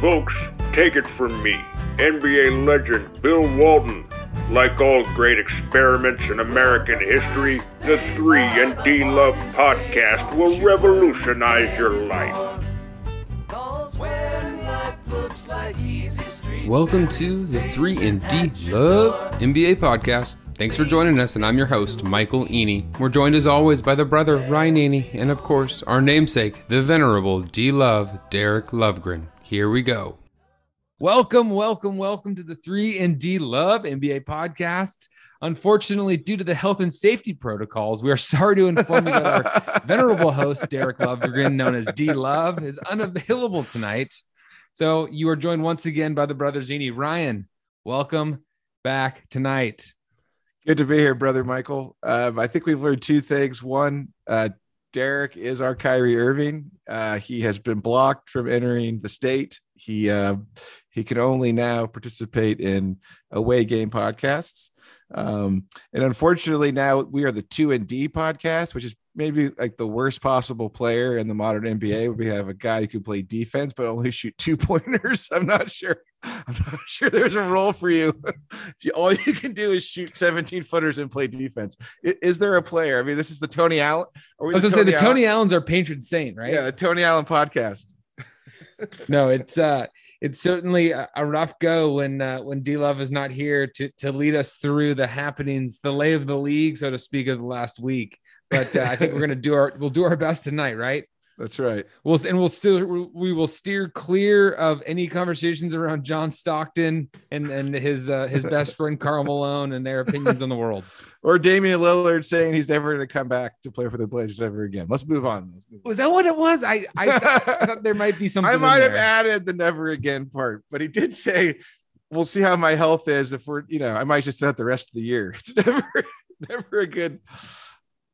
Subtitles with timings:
[0.00, 0.34] Folks,
[0.74, 1.54] take it from me,
[1.96, 4.06] NBA legend Bill Walton.
[4.50, 11.78] Like all great experiments in American history, the 3 and D Love podcast will revolutionize
[11.78, 12.62] your life.
[16.66, 20.34] Welcome to the 3 and D Love NBA podcast.
[20.56, 22.84] Thanks for joining us, and I'm your host, Michael Eney.
[22.98, 26.82] We're joined as always by the brother, Ryan Eney, and of course, our namesake, the
[26.82, 29.28] venerable D Love, Derek Lovegren.
[29.48, 30.18] Here we go.
[30.98, 35.06] Welcome, welcome, welcome to the 3 and D Love NBA podcast.
[35.40, 39.24] Unfortunately, due to the health and safety protocols, we are sorry to inform you that
[39.24, 44.12] our venerable host, Derek Lovegren, known as D Love, is unavailable tonight.
[44.72, 46.90] So you are joined once again by the brothers Eney.
[46.92, 47.48] Ryan,
[47.84, 48.42] welcome
[48.82, 49.94] back tonight.
[50.66, 51.96] Good to be here, brother Michael.
[52.02, 53.62] Um, I think we've learned two things.
[53.62, 54.48] One, uh,
[54.96, 56.70] Derek is our Kyrie Irving.
[56.88, 59.60] Uh, he has been blocked from entering the state.
[59.74, 60.36] He uh,
[60.88, 62.96] he can only now participate in
[63.30, 64.70] away game podcasts.
[65.12, 69.76] Um, and unfortunately, now we are the two and D podcast, which is maybe like
[69.76, 72.14] the worst possible player in the modern NBA.
[72.14, 75.28] We have a guy who can play defense but only shoot two pointers.
[75.32, 75.96] I'm not sure.
[76.22, 78.14] I'm not sure there's a role for you.
[78.94, 81.76] All you can do is shoot 17 footers and play defense.
[82.02, 83.00] Is there a player?
[83.00, 84.06] I mean, this is the Tony Allen.
[84.40, 85.04] I was going to say the Allen?
[85.04, 86.52] Tony Allens are patron saint, right?
[86.52, 87.92] Yeah, the Tony Allen podcast.
[89.08, 89.86] no, it's uh
[90.20, 93.90] it's certainly a, a rough go when uh, when D Love is not here to
[93.98, 97.38] to lead us through the happenings, the lay of the league, so to speak, of
[97.38, 98.18] the last week.
[98.50, 101.04] But uh, I think we're gonna do our we'll do our best tonight, right?
[101.38, 101.84] That's right.
[102.02, 107.50] We'll and we'll still we will steer clear of any conversations around John Stockton and
[107.50, 110.84] and his uh, his best friend Karl Malone and their opinions on the world.
[111.22, 114.40] Or Damian Lillard saying he's never going to come back to play for the Blazers
[114.40, 114.86] ever again.
[114.88, 115.50] Let's move on.
[115.52, 116.62] Let's move was that what it was?
[116.62, 118.54] I I thought, I thought there might be something.
[118.54, 121.56] I might have added the never again part, but he did say
[122.12, 124.64] we'll see how my health is if we're you know I might just set the
[124.64, 125.34] rest of the year.
[125.36, 125.82] It's never
[126.48, 127.18] never a good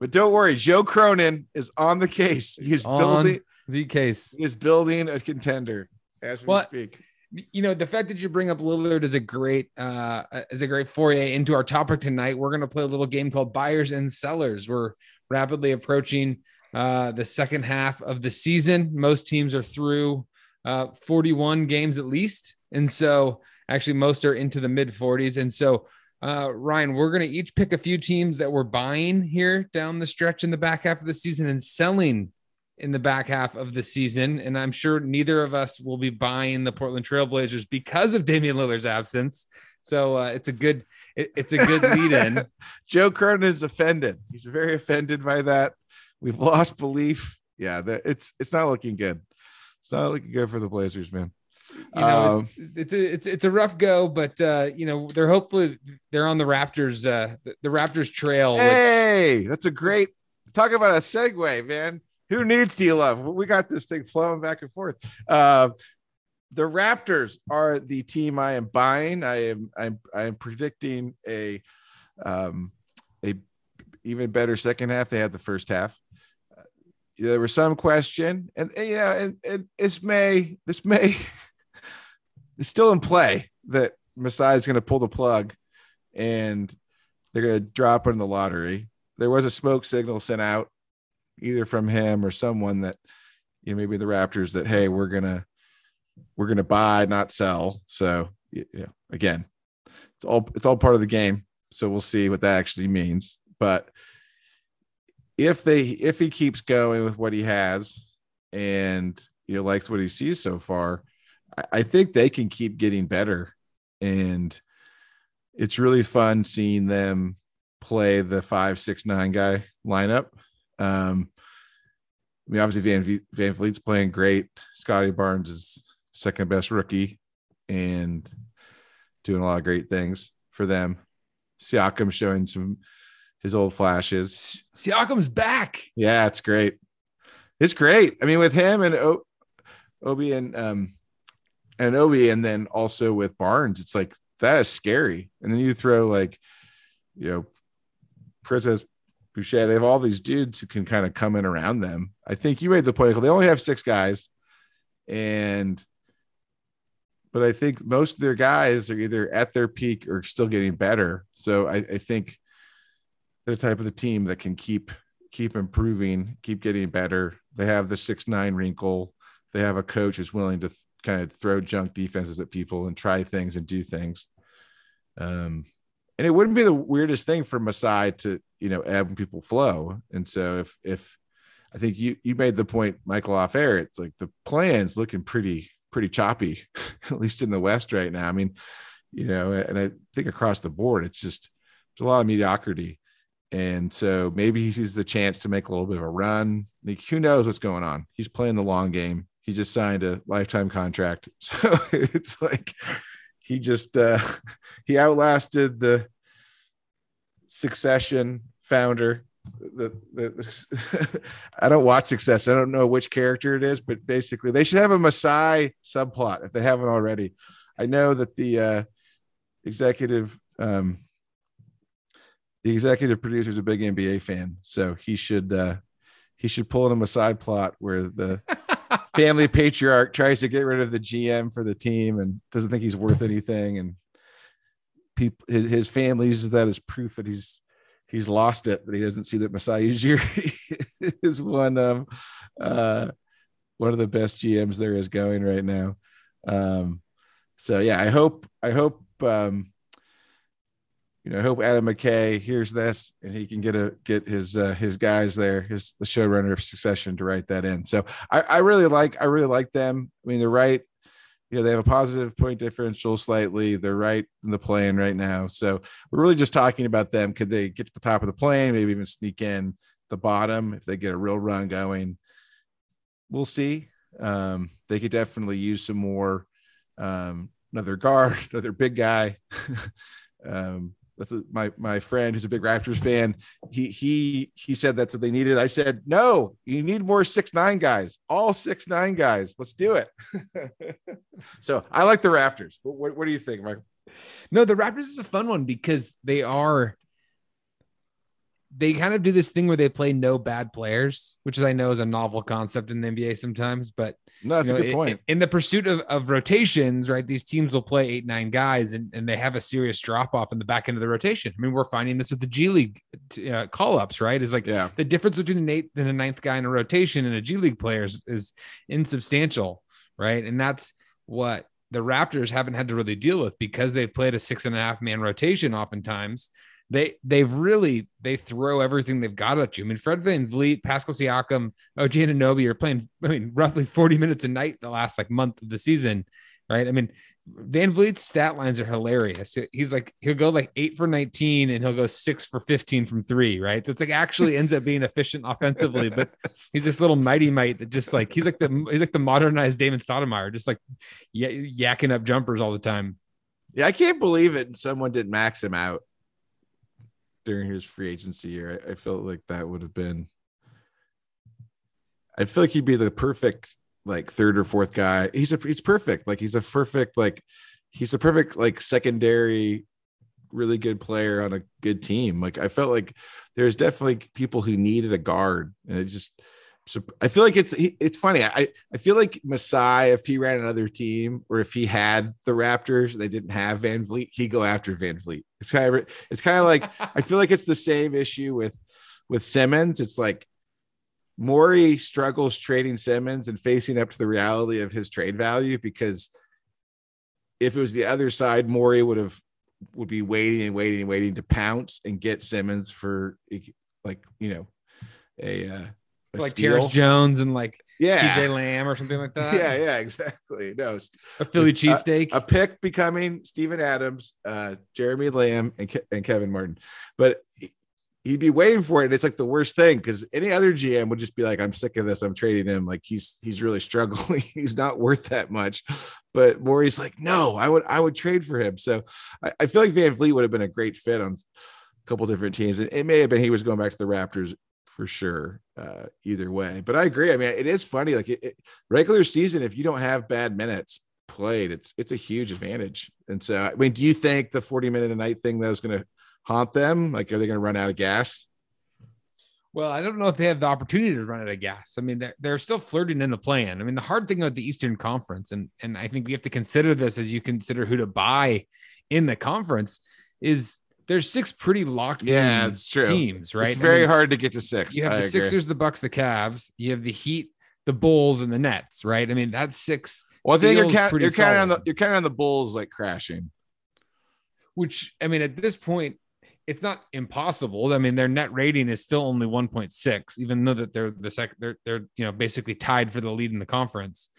[0.03, 2.57] but don't worry, Joe Cronin is on the case.
[2.57, 4.35] He's on building the case.
[4.37, 5.89] He's building a contender
[6.21, 6.99] as we well, speak.
[7.31, 10.67] You know, the fact that you bring up Lillard is a great uh is a
[10.67, 12.37] great foray into our topic tonight.
[12.37, 14.69] We're gonna play a little game called buyers and sellers.
[14.69, 14.95] We're
[15.31, 16.39] rapidly approaching
[16.75, 18.91] uh the second half of the season.
[18.95, 20.27] Most teams are through
[20.65, 22.57] uh 41 games at least.
[22.73, 25.41] And so actually most are into the mid 40s.
[25.41, 25.87] And so
[26.23, 29.99] uh, Ryan, we're going to each pick a few teams that we're buying here down
[29.99, 32.31] the stretch in the back half of the season and selling
[32.79, 34.39] in the back half of the season.
[34.39, 38.57] And I'm sure neither of us will be buying the Portland Trailblazers because of Damian
[38.57, 39.49] Lillard's absence.
[39.83, 40.85] So uh, it's a good
[41.17, 42.47] it, it's a good lead in.
[42.87, 44.19] Joe Cronin is offended.
[44.31, 45.75] He's very offended by that.
[46.21, 47.37] We've lost belief.
[47.59, 49.21] Yeah, that it's it's not looking good.
[49.81, 51.33] It's not looking good for the Blazers, man
[51.77, 55.09] you know, um, it's, it's, a it's it's a rough go, but uh, you know
[55.09, 55.79] they're hopefully
[56.11, 58.57] they're on the Raptors uh, the, the Raptors trail.
[58.57, 60.11] Hey, with- that's a great
[60.53, 62.01] talk about a segue, man.
[62.31, 63.21] Who needs D Love?
[63.21, 64.97] We got this thing flowing back and forth.
[65.29, 65.71] Uh,
[66.53, 69.25] the Raptors are the team I am buying.
[69.25, 71.63] I am I'm I am predicting a
[72.25, 72.73] um
[73.25, 73.35] a
[74.05, 75.09] even better second half.
[75.09, 75.99] They had the first half.
[77.19, 81.17] There was some question, and, and know, and, and this may this may
[82.59, 85.55] it's still in play that Masai is going to pull the plug
[86.15, 86.73] and
[87.33, 88.89] they're going to drop in the lottery.
[89.19, 90.69] There was a smoke signal sent out
[91.41, 92.97] either from him or someone that
[93.63, 95.45] you know maybe the Raptors that hey we're gonna
[96.37, 97.81] we're gonna buy not sell.
[97.87, 99.45] So yeah, again,
[99.87, 101.45] it's all it's all part of the game.
[101.71, 103.39] So we'll see what that actually means.
[103.59, 103.89] But
[105.39, 108.05] if they if he keeps going with what he has
[108.53, 111.03] and you know likes what he sees so far,
[111.73, 113.55] I think they can keep getting better.
[114.01, 114.59] And
[115.55, 117.37] it's really fun seeing them
[117.81, 120.27] play the five, six, nine guy lineup.
[120.79, 121.29] Um,
[122.49, 124.49] I mean, obviously Van v- VanVleet's playing great.
[124.73, 127.21] Scottie Barnes is second best rookie
[127.69, 128.29] and
[129.25, 130.99] doing a lot of great things for them.
[131.61, 132.79] Siakam showing some
[133.41, 134.63] his old flashes.
[134.75, 135.81] Siakam's back.
[135.97, 136.79] Yeah, it's great.
[137.61, 138.19] It's great.
[138.23, 139.25] I mean, with him and o-
[140.03, 140.95] Obi and um,
[141.79, 145.31] and Obi, and then also with Barnes, it's like that is scary.
[145.41, 146.39] And then you throw like,
[147.17, 147.47] you know,
[148.43, 148.85] Precious
[149.35, 152.13] Boucher, they have all these dudes who can kind of come in around them.
[152.27, 153.21] I think you made the point.
[153.21, 154.29] They only have six guys,
[155.09, 155.83] and
[157.33, 160.75] but I think most of their guys are either at their peak or still getting
[160.75, 161.25] better.
[161.33, 162.39] So I, I think
[163.47, 164.93] they're the type of the team that can keep
[165.31, 167.37] keep improving, keep getting better.
[167.55, 169.15] They have the six nine wrinkle
[169.53, 170.71] they have a coach who's willing to
[171.03, 174.29] kind of throw junk defenses at people and try things and do things.
[175.19, 175.67] Um,
[176.19, 179.41] and it wouldn't be the weirdest thing for Masai to, you know, ebb when people
[179.41, 180.01] flow.
[180.13, 181.17] And so if if
[181.75, 185.23] I think you you made the point, Michael, off air, it's like the play-in's looking
[185.23, 186.63] pretty pretty choppy,
[187.11, 188.29] at least in the West right now.
[188.29, 188.55] I mean,
[189.13, 191.51] you know, and I think across the board, it's just
[192.01, 192.99] a lot of mediocrity.
[193.53, 196.67] And so maybe he sees the chance to make a little bit of a run.
[196.85, 198.07] Like, who knows what's going on?
[198.15, 199.27] He's playing the long game.
[199.43, 201.29] He just signed a lifetime contract.
[201.41, 202.75] So it's like
[203.39, 204.19] he just uh
[204.85, 206.07] he outlasted the
[207.49, 209.25] succession founder.
[209.61, 211.21] The, the, the
[211.59, 212.47] I don't watch Success.
[212.47, 216.45] I don't know which character it is, but basically they should have a Masai subplot
[216.45, 217.35] if they haven't already.
[217.79, 218.83] I know that the uh
[219.65, 220.99] executive um
[222.63, 225.77] the executive producer is a big NBA fan, so he should uh
[226.37, 228.41] he should pull in a side plot where the
[229.17, 232.83] family patriarch tries to get rid of the GM for the team and doesn't think
[232.83, 233.95] he's worth anything, and
[235.17, 237.61] people his, his family uses that as proof that he's
[238.09, 242.07] he's lost it, but he doesn't see that Masai Ujiri is one of
[242.61, 243.09] uh
[243.79, 245.97] one of the best GMs there is going right now.
[246.47, 247.01] Um
[247.57, 249.72] so yeah, I hope I hope um
[251.25, 254.75] you know, hope Adam McKay hears this and he can get a get his uh,
[254.75, 257.87] his guys there, his the showrunner of Succession to write that in.
[257.87, 260.11] So I, I really like I really like them.
[260.25, 260.81] I mean, they're right.
[261.51, 263.77] You know, they have a positive point differential slightly.
[263.77, 265.47] They're right in the play-in right now.
[265.47, 267.35] So we're really just talking about them.
[267.35, 268.75] Could they get to the top of the play-in?
[268.75, 269.77] Maybe even sneak in
[270.09, 272.17] the bottom if they get a real run going.
[273.31, 273.89] We'll see.
[274.19, 276.47] Um, they could definitely use some more
[276.97, 279.37] um, another guard, another big guy.
[280.47, 283.37] um, that's a, my my friend who's a big Raptors fan.
[283.71, 285.59] He he he said that's what they needed.
[285.59, 289.55] I said no, you need more six nine guys, all six nine guys.
[289.59, 290.09] Let's do it.
[291.61, 292.77] so I like the Raptors.
[292.83, 293.85] What, what do you think, Michael?
[294.51, 296.97] No, the Raptors is a fun one because they are
[298.77, 301.91] they kind of do this thing where they play no bad players, which I know
[301.91, 304.95] is a novel concept in the NBA sometimes, but no, that's you know, a good
[304.95, 305.11] point.
[305.11, 307.27] In, in, the pursuit of, of rotations, right?
[307.27, 310.53] These teams will play eight, nine guys and, and they have a serious drop off
[310.53, 311.53] in the back end of the rotation.
[311.57, 313.01] I mean, we're finding this with the G League
[313.51, 314.41] uh, call ups, right?
[314.41, 314.89] Is like yeah.
[314.97, 317.57] the difference between an eighth and a ninth guy in a rotation and a G
[317.57, 318.53] League player is, is
[318.89, 319.83] insubstantial,
[320.19, 320.45] right?
[320.45, 320.93] And that's
[321.27, 324.75] what the Raptors haven't had to really deal with because they've played a six and
[324.75, 326.51] a half man rotation oftentimes
[326.93, 329.85] they they've really they throw everything they've got at you.
[329.85, 334.19] I mean, Fred VanVleet, Pascal Siakam, oh, OG Anunoby are playing, I mean, roughly 40
[334.19, 336.27] minutes a night the last like month of the season,
[336.69, 336.87] right?
[336.87, 337.11] I mean,
[337.51, 339.57] VanVleet's stat lines are hilarious.
[339.73, 343.25] He's like he'll go like eight for 19 and he'll go six for 15 from
[343.25, 343.85] three, right?
[343.85, 346.31] So it's like actually ends up being efficient offensively, but
[346.75, 349.79] he's this little mighty mite that just like he's like the he's like the modernized
[349.79, 350.79] Damon Stoudemire, just like
[351.35, 353.17] y- yakking up jumpers all the time.
[353.73, 354.77] Yeah, I can't believe it.
[354.77, 356.03] Someone didn't max him out
[357.45, 358.81] during his free agency year.
[358.87, 360.29] I, I felt like that would have been.
[362.39, 365.31] I feel like he'd be the perfect like third or fourth guy.
[365.33, 366.27] He's a he's perfect.
[366.27, 367.43] Like he's a perfect like
[367.91, 369.87] he's a perfect like secondary
[370.51, 372.41] really good player on a good team.
[372.41, 373.17] Like I felt like
[373.57, 376.41] there's definitely people who needed a guard and it just
[376.87, 378.43] so I feel like it's it's funny.
[378.43, 382.53] I I feel like Masai, if he ran another team or if he had the
[382.53, 385.45] Raptors, they didn't have VanVleet, he'd go after VanVleet.
[385.63, 388.77] It's kind of it's kind of like I feel like it's the same issue with
[389.29, 390.01] with Simmons.
[390.01, 390.47] It's like
[391.39, 396.31] Morey struggles trading Simmons and facing up to the reality of his trade value because
[397.61, 399.41] if it was the other side, Morey would have
[399.95, 403.37] would be waiting and waiting and waiting to pounce and get Simmons for
[404.05, 404.67] like you know
[405.41, 405.85] a uh,
[406.35, 409.55] like Terrence Jones and like yeah, TJ Lamb or something like that.
[409.55, 410.75] Yeah, yeah, exactly.
[410.77, 410.99] No,
[411.41, 416.25] a Philly cheesesteak, a, a, pick becoming Steven Adams, uh, Jeremy Lamb, and, Ke- and
[416.25, 416.79] Kevin Martin.
[417.17, 417.43] But
[418.25, 419.07] he'd be waiting for it.
[419.07, 421.73] And it's like the worst thing because any other GM would just be like, "I'm
[421.73, 422.23] sick of this.
[422.23, 422.87] I'm trading him.
[422.87, 424.41] Like he's he's really struggling.
[424.55, 425.85] he's not worth that much."
[426.35, 429.03] But Morey's like, "No, I would I would trade for him." So
[429.45, 432.55] I, I feel like VanVleet would have been a great fit on a couple different
[432.55, 432.79] teams.
[432.79, 434.55] And it may have been he was going back to the Raptors
[434.93, 438.39] for sure uh, either way but i agree i mean it is funny like it,
[438.43, 438.57] it,
[438.91, 443.43] regular season if you don't have bad minutes played it's it's a huge advantage and
[443.43, 445.99] so i mean do you think the 40 minute a night thing that was going
[445.99, 446.07] to
[446.43, 448.47] haunt them like are they going to run out of gas
[449.75, 451.95] well, I don't know if they have the opportunity to run out of gas.
[451.97, 453.81] I mean, they're, they're still flirting in the play-in.
[453.81, 456.43] I mean, the hard thing about the Eastern Conference, and and I think we have
[456.43, 458.67] to consider this as you consider who to buy
[459.09, 460.01] in the conference,
[460.43, 463.07] is there's six pretty locked yeah, it's true.
[463.07, 463.71] teams, right?
[463.71, 464.97] It's very I mean, hard to get to six.
[464.97, 465.41] You have I the agree.
[465.41, 466.71] Sixers, the Bucks, the Cavs.
[466.77, 467.51] You have the Heat,
[467.87, 469.31] the Bulls and the Nets, right?
[469.31, 470.25] I mean, that's six.
[470.45, 472.75] Well, I think you're, count, pretty you're counting on the you're counting on the Bulls
[472.75, 473.51] like crashing.
[474.75, 476.17] which I mean, at this point,
[476.67, 477.93] it's not impossible.
[477.93, 481.57] I mean, their net rating is still only 1.6, even though that they're the second,
[481.59, 484.31] they're they're you know basically tied for the lead in the conference.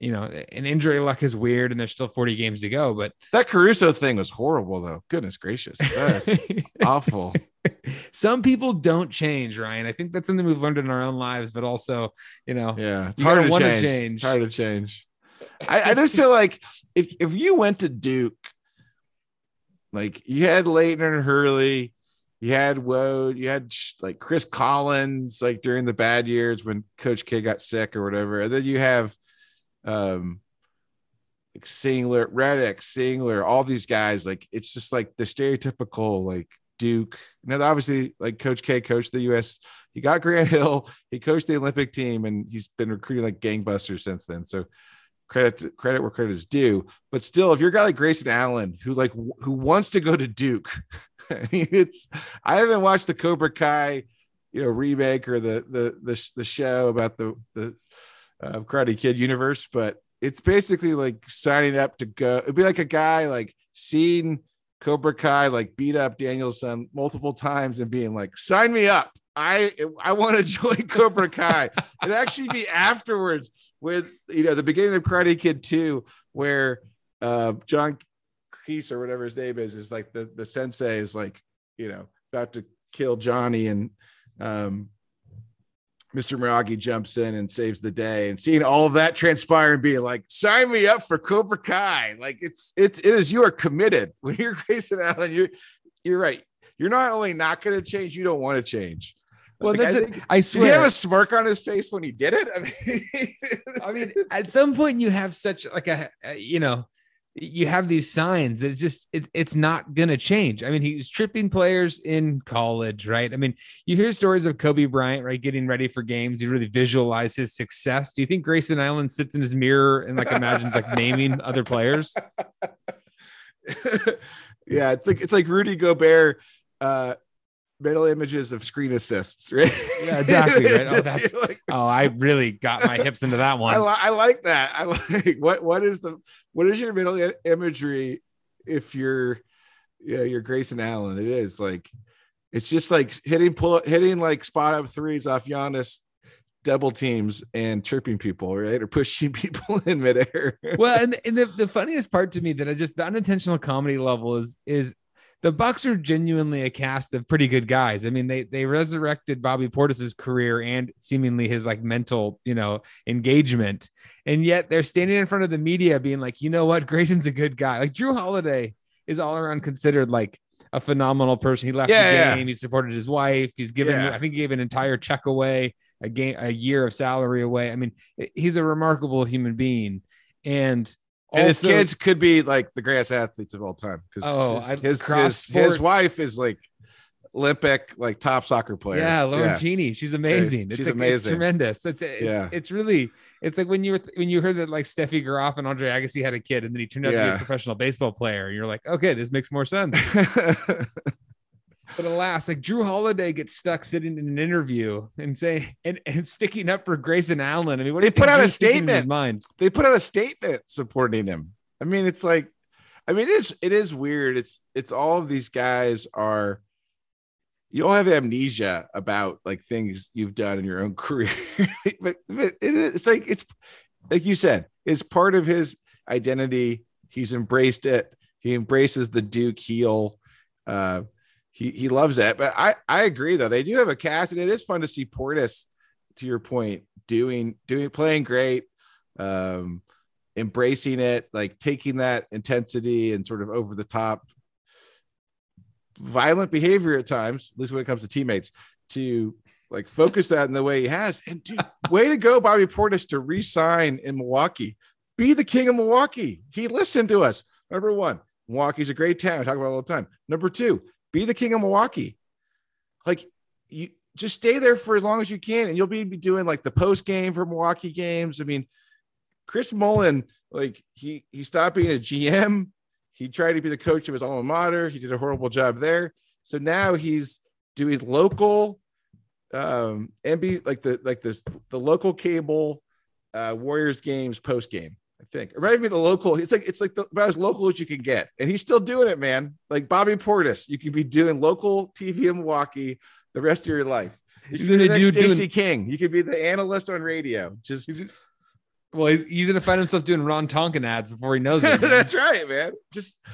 [0.00, 2.92] You know, an injury luck is weird, and there's still 40 games to go.
[2.94, 5.02] But That Caruso thing was horrible, though.
[5.08, 6.28] Goodness gracious, that's
[6.84, 7.32] awful.
[8.12, 9.86] some people don't change, Ryan.
[9.86, 12.12] I think that's something we've learned in our own lives, but also,
[12.46, 13.82] you know, Yeah, it's hard to change.
[13.82, 14.12] change.
[14.14, 15.06] It's hard to change.
[15.66, 16.60] I, I just feel like
[16.94, 18.36] if if you went to Duke,
[19.92, 21.92] like you had Laettner and Hurley,
[22.40, 23.72] you had Wode, you had
[24.02, 28.42] like Chris Collins, like during the bad years when Coach K got sick or whatever,
[28.42, 29.16] and then you have
[29.84, 30.40] um
[31.54, 34.26] like Singler, Redick, Singler, all these guys.
[34.26, 36.48] Like it's just like the stereotypical like
[36.78, 37.18] Duke.
[37.44, 39.58] Now, obviously, like Coach K coached the U.S.
[39.92, 40.88] He got Grant Hill.
[41.10, 44.44] He coached the Olympic team, and he's been recruiting like gangbusters since then.
[44.44, 44.64] So
[45.28, 46.86] credit credit where credit is due.
[47.12, 50.16] But still, if you're a guy like Grayson Allen who like who wants to go
[50.16, 50.70] to Duke,
[51.30, 52.08] I mean, it's
[52.42, 54.04] I haven't watched the Cobra Kai,
[54.52, 57.76] you know, remake or the the the, the show about the the
[58.42, 62.38] uh, Karate Kid universe, but it's basically like signing up to go.
[62.38, 64.40] It'd be like a guy like seeing
[64.80, 69.72] Cobra Kai like beat up Daniel-san multiple times and being like, "Sign me up." I
[70.02, 71.70] I want to join Cobra Kai.
[72.02, 73.50] and actually be afterwards
[73.80, 76.80] with you know the beginning of Karate Kid 2, where
[77.20, 77.98] uh John
[78.52, 81.42] Cleese or whatever his name is, is like the the sensei is like,
[81.76, 83.90] you know, about to kill Johnny and
[84.40, 84.90] um
[86.14, 86.38] Mr.
[86.38, 90.00] Miyagi jumps in and saves the day, and seeing all of that transpire and being
[90.00, 94.12] like, "Sign me up for Cobra Kai!" Like it's it's it is you are committed
[94.20, 95.32] when you're Grayson Allen.
[95.32, 95.48] You're
[96.04, 96.42] you're right.
[96.78, 99.16] You're not only not going to change, you don't want to change.
[99.60, 100.10] well, Like, that's I it.
[100.10, 100.72] think- I did he swear.
[100.74, 102.48] have a smirk on his face when he did it?
[102.54, 103.34] I mean,
[103.84, 106.84] I mean, at some point you have such like a, a- you know,
[107.34, 110.62] you have these signs that it's just it, it's not gonna change.
[110.62, 113.32] I mean, he was tripping players in college, right?
[113.32, 113.54] I mean,
[113.86, 116.40] you hear stories of Kobe Bryant, right, getting ready for games.
[116.40, 118.12] You really visualize his success.
[118.12, 121.64] Do you think Grayson Allen sits in his mirror and like imagines like naming other
[121.64, 122.14] players?
[124.66, 126.40] yeah, it's like it's like Rudy Gobert
[126.80, 127.14] uh
[127.84, 129.70] mental images of screen assists, right?
[130.02, 130.86] Yeah, exactly, right?
[130.90, 133.80] Oh, that's- Like, Oh, I really got my hips into that I, one.
[133.80, 134.72] li- I like that.
[134.76, 136.18] I like what what is the
[136.52, 138.22] what is your mental i- imagery
[138.66, 139.38] if you're
[140.04, 141.18] yeah, you're Grayson Allen.
[141.18, 141.88] It is like
[142.52, 145.98] it's just like hitting pull hitting like spot up threes off Giannis
[146.62, 148.82] double teams and tripping people, right?
[148.82, 150.58] Or pushing people in midair.
[150.78, 153.98] well, and, and the, the funniest part to me that I just the unintentional comedy
[153.98, 154.94] level is is
[155.44, 158.06] the Bucks are genuinely a cast of pretty good guys.
[158.06, 162.80] I mean, they they resurrected Bobby Portis's career and seemingly his like mental, you know,
[163.06, 163.90] engagement,
[164.24, 167.26] and yet they're standing in front of the media being like, you know what, Grayson's
[167.26, 167.78] a good guy.
[167.78, 168.72] Like Jrue Holiday
[169.06, 170.40] is all around considered like
[170.72, 171.66] a phenomenal person.
[171.68, 172.34] He left Yeah, the yeah.
[172.36, 172.48] game.
[172.48, 173.52] He supported his wife.
[173.54, 174.12] He's given, Yeah.
[174.14, 177.70] I think, he gave an entire check away, a game, a year of salary away.
[177.70, 177.92] I mean,
[178.34, 180.00] he's a remarkable human being,
[180.42, 180.90] and
[181.34, 184.80] and his kids could be like the greatest athletes of all time because Oh, his,
[184.80, 186.58] his, his, his wife is like
[187.34, 189.00] Olympic, like top soccer player.
[189.00, 189.58] Yeah, Lauren.
[189.58, 189.92] Cheney.
[189.92, 190.70] She's amazing.
[190.70, 191.14] She's it's amazing.
[191.14, 191.84] It's tremendous.
[191.84, 192.48] It's it's, Yeah.
[192.52, 193.10] it's really
[193.42, 196.22] it's like when you were when you heard that like Steffi Graf and Andre Agassi
[196.22, 198.50] had a kid and then he turned out to be a professional baseball player.
[198.50, 199.98] You're like, okay, this makes more sense.
[201.96, 206.26] But alas, like Jrue Holiday gets stuck sitting in an interview and saying and, and
[206.26, 207.80] sticking up for Grayson Allen.
[207.80, 209.08] I mean, what They put out a Jrue's thinking in his statement.
[209.08, 209.42] mind?
[209.58, 211.52] they put out a statement supporting him.
[211.80, 212.48] I mean, it's like,
[213.06, 214.36] I mean, it is it is weird.
[214.36, 216.60] It's it's all of these guys are
[217.70, 221.28] you all have amnesia about like things you've done in your own career.
[222.00, 223.44] but, but it is, it's like it's
[224.10, 225.76] like you said, it's part of his
[226.08, 226.84] identity.
[227.08, 228.12] He's embraced it.
[228.40, 230.18] He embraces the Duke heel.
[230.66, 231.02] Uh,
[231.54, 232.36] he he loves that.
[232.36, 233.48] But I I agree though.
[233.48, 235.64] They do have a cast, and it is fun to see Portis.
[236.18, 238.64] To your point, doing doing playing great,
[239.18, 239.82] um,
[240.36, 244.28] embracing it, like taking that intensity and sort of over the top,
[245.98, 248.52] violent behavior at times, at least when it comes to teammates,
[248.90, 249.34] to
[249.70, 251.20] like focus that in the way he has.
[251.26, 251.58] And dude,
[251.90, 254.76] way to go, Bobby Portis, to re-sign in Milwaukee.
[255.16, 256.42] Be the king of Milwaukee.
[256.52, 257.44] He listened to us.
[257.70, 259.40] Number one, Milwaukee's a great town.
[259.40, 260.06] I talk about it all the time.
[260.28, 260.82] Number two,
[261.14, 262.18] be the king of Milwaukee.
[263.06, 263.24] Like
[263.68, 266.62] you just stay there for as long as you can, and you'll be doing like
[266.62, 268.40] the post game for Milwaukee games.
[268.40, 268.66] I mean,
[269.46, 272.68] Chris Mullin, like he he stopped being a GM.
[273.12, 274.88] He tried to be the coach of his alma mater.
[274.88, 276.12] He did a horrible job there.
[276.42, 277.40] So now he's
[277.76, 278.80] doing local
[279.52, 282.82] um be like the like this the local cable
[283.34, 284.96] uh Warriors games post game.
[285.24, 286.36] I think or maybe the local.
[286.36, 288.80] It's like it's like the, about as local as you can get, and he's still
[288.80, 289.54] doing it, man.
[289.70, 292.98] Like Bobby Portis, you can be doing local TV in Milwaukee
[293.32, 294.16] the rest of your life.
[294.50, 295.90] You He's can be the next do- Stacey doing- King.
[295.90, 297.56] You could be the analyst on radio.
[297.62, 298.02] Just he's,
[298.92, 301.80] Well, he's, he's gonna find himself doing Ron Tonkin ads before he knows it.
[301.80, 302.72] That's right, man.
[302.92, 303.24] Just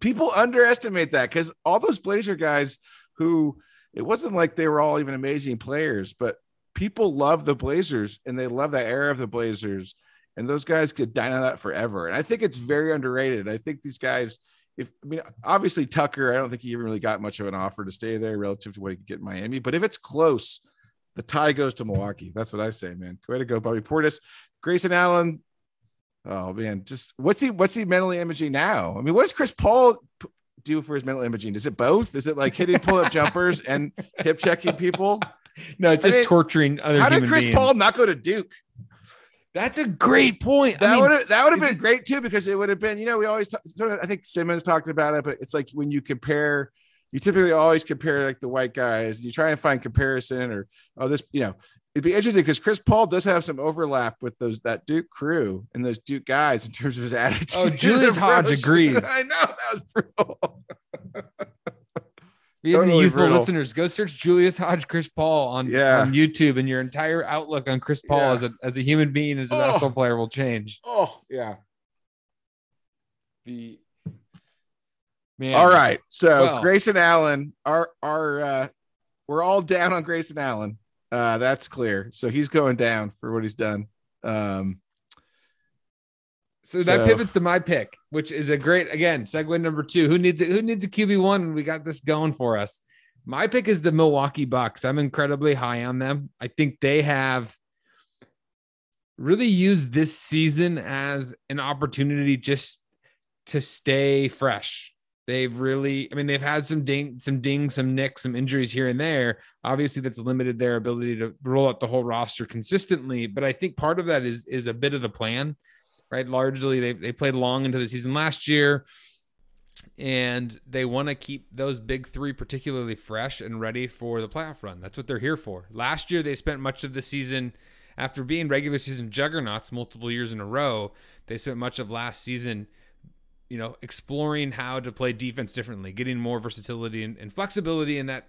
[0.00, 2.78] people underestimate that because all those Blazer guys
[3.18, 3.58] who
[3.94, 6.36] it wasn't like they were all even amazing players, but
[6.74, 9.94] people love the Blazers and they love that era of the Blazers.
[10.36, 12.06] And those guys could dine on that forever.
[12.06, 13.48] And I think it's very underrated.
[13.48, 14.38] I think these guys,
[14.76, 17.54] if I mean, obviously Tucker, I don't think he even really got much of an
[17.54, 19.58] offer to stay there relative to what he could get in Miami.
[19.58, 20.60] But if it's close,
[21.16, 22.32] the tie goes to Milwaukee.
[22.34, 23.18] That's what I say, man.
[23.28, 24.20] Way to go, Bobby Portis.
[24.62, 25.40] Grayson Allen,
[26.26, 28.96] Oh man, just what's he what's he mentally imaging now?
[28.98, 30.02] I mean, what does Chris Paul
[30.62, 31.54] do for his mental imaging?
[31.54, 32.14] Is it both?
[32.14, 35.22] Is it like hitting pull up jumpers and hip checking people?
[35.78, 37.02] no, just mean, torturing other people.
[37.02, 37.54] How did Chris beings.
[37.54, 38.52] Paul not go to Duke?
[39.54, 40.76] That's a great point.
[40.76, 42.78] I That mean, would have that would have been great too because it would have
[42.78, 45.70] been you know we always talk, I think Simmons talked about it, but it's like
[45.72, 46.70] when you compare,
[47.10, 49.20] you typically always compare like the white guys.
[49.20, 51.56] You try and find comparison or oh this you know
[51.94, 55.66] it'd be interesting because Chris Paul does have some overlap with those that Duke crew
[55.74, 57.56] and those Duke guys in terms of his oh, attitude.
[57.56, 59.04] Oh, Julius Hodge agrees.
[59.04, 60.64] I know that was brutal.
[62.62, 63.38] You have any Totally youthful brutal.
[63.38, 66.00] listeners, go search Julius Hodge, Chris Paul on, Yeah.
[66.00, 68.32] on YouTube, and your entire outlook on Chris Paul Yeah.
[68.34, 69.58] as a as a human being, as a Oh.
[69.58, 70.78] basketball player, will change.
[70.84, 71.56] Oh yeah.
[73.46, 73.78] The
[75.38, 76.00] man, All right.
[76.08, 78.68] So Well- Grayson Allen, our our uh
[79.26, 80.78] we're all down on Grayson Allen.
[81.10, 82.10] Uh that's clear.
[82.12, 83.86] So he's going down for what he's done.
[84.22, 84.80] Um
[86.70, 90.06] So that So- pivots to my pick, which is a great again segue number two.
[90.06, 90.52] Who needs it?
[90.52, 91.52] Who needs a QB one?
[91.52, 92.80] We got this going for us.
[93.26, 94.84] My pick is the Milwaukee Bucks.
[94.84, 96.30] I'm incredibly high on them.
[96.40, 97.52] I think they have
[99.18, 102.80] really used this season as an opportunity just
[103.46, 104.94] to stay fresh.
[105.26, 108.86] They've really, I mean, they've had some ding, some dings, some nicks, some injuries here
[108.86, 109.40] and there.
[109.64, 113.26] Obviously, that's limited their ability to roll out the whole roster consistently.
[113.26, 115.56] But I think part of that is is a bit of the plan
[116.10, 116.26] right?
[116.26, 118.84] Largely, they, they played long into the season last year,
[119.98, 124.62] and they want to keep those big three particularly fresh and ready for the playoff
[124.62, 124.80] run.
[124.80, 125.66] That's what they're here for.
[125.70, 127.54] Last year, they spent much of the season
[127.96, 130.92] after being regular season juggernauts multiple years in a row.
[131.26, 132.66] They spent much of last season,
[133.48, 138.08] you know, exploring how to play defense differently, getting more versatility and, and flexibility, and
[138.08, 138.28] that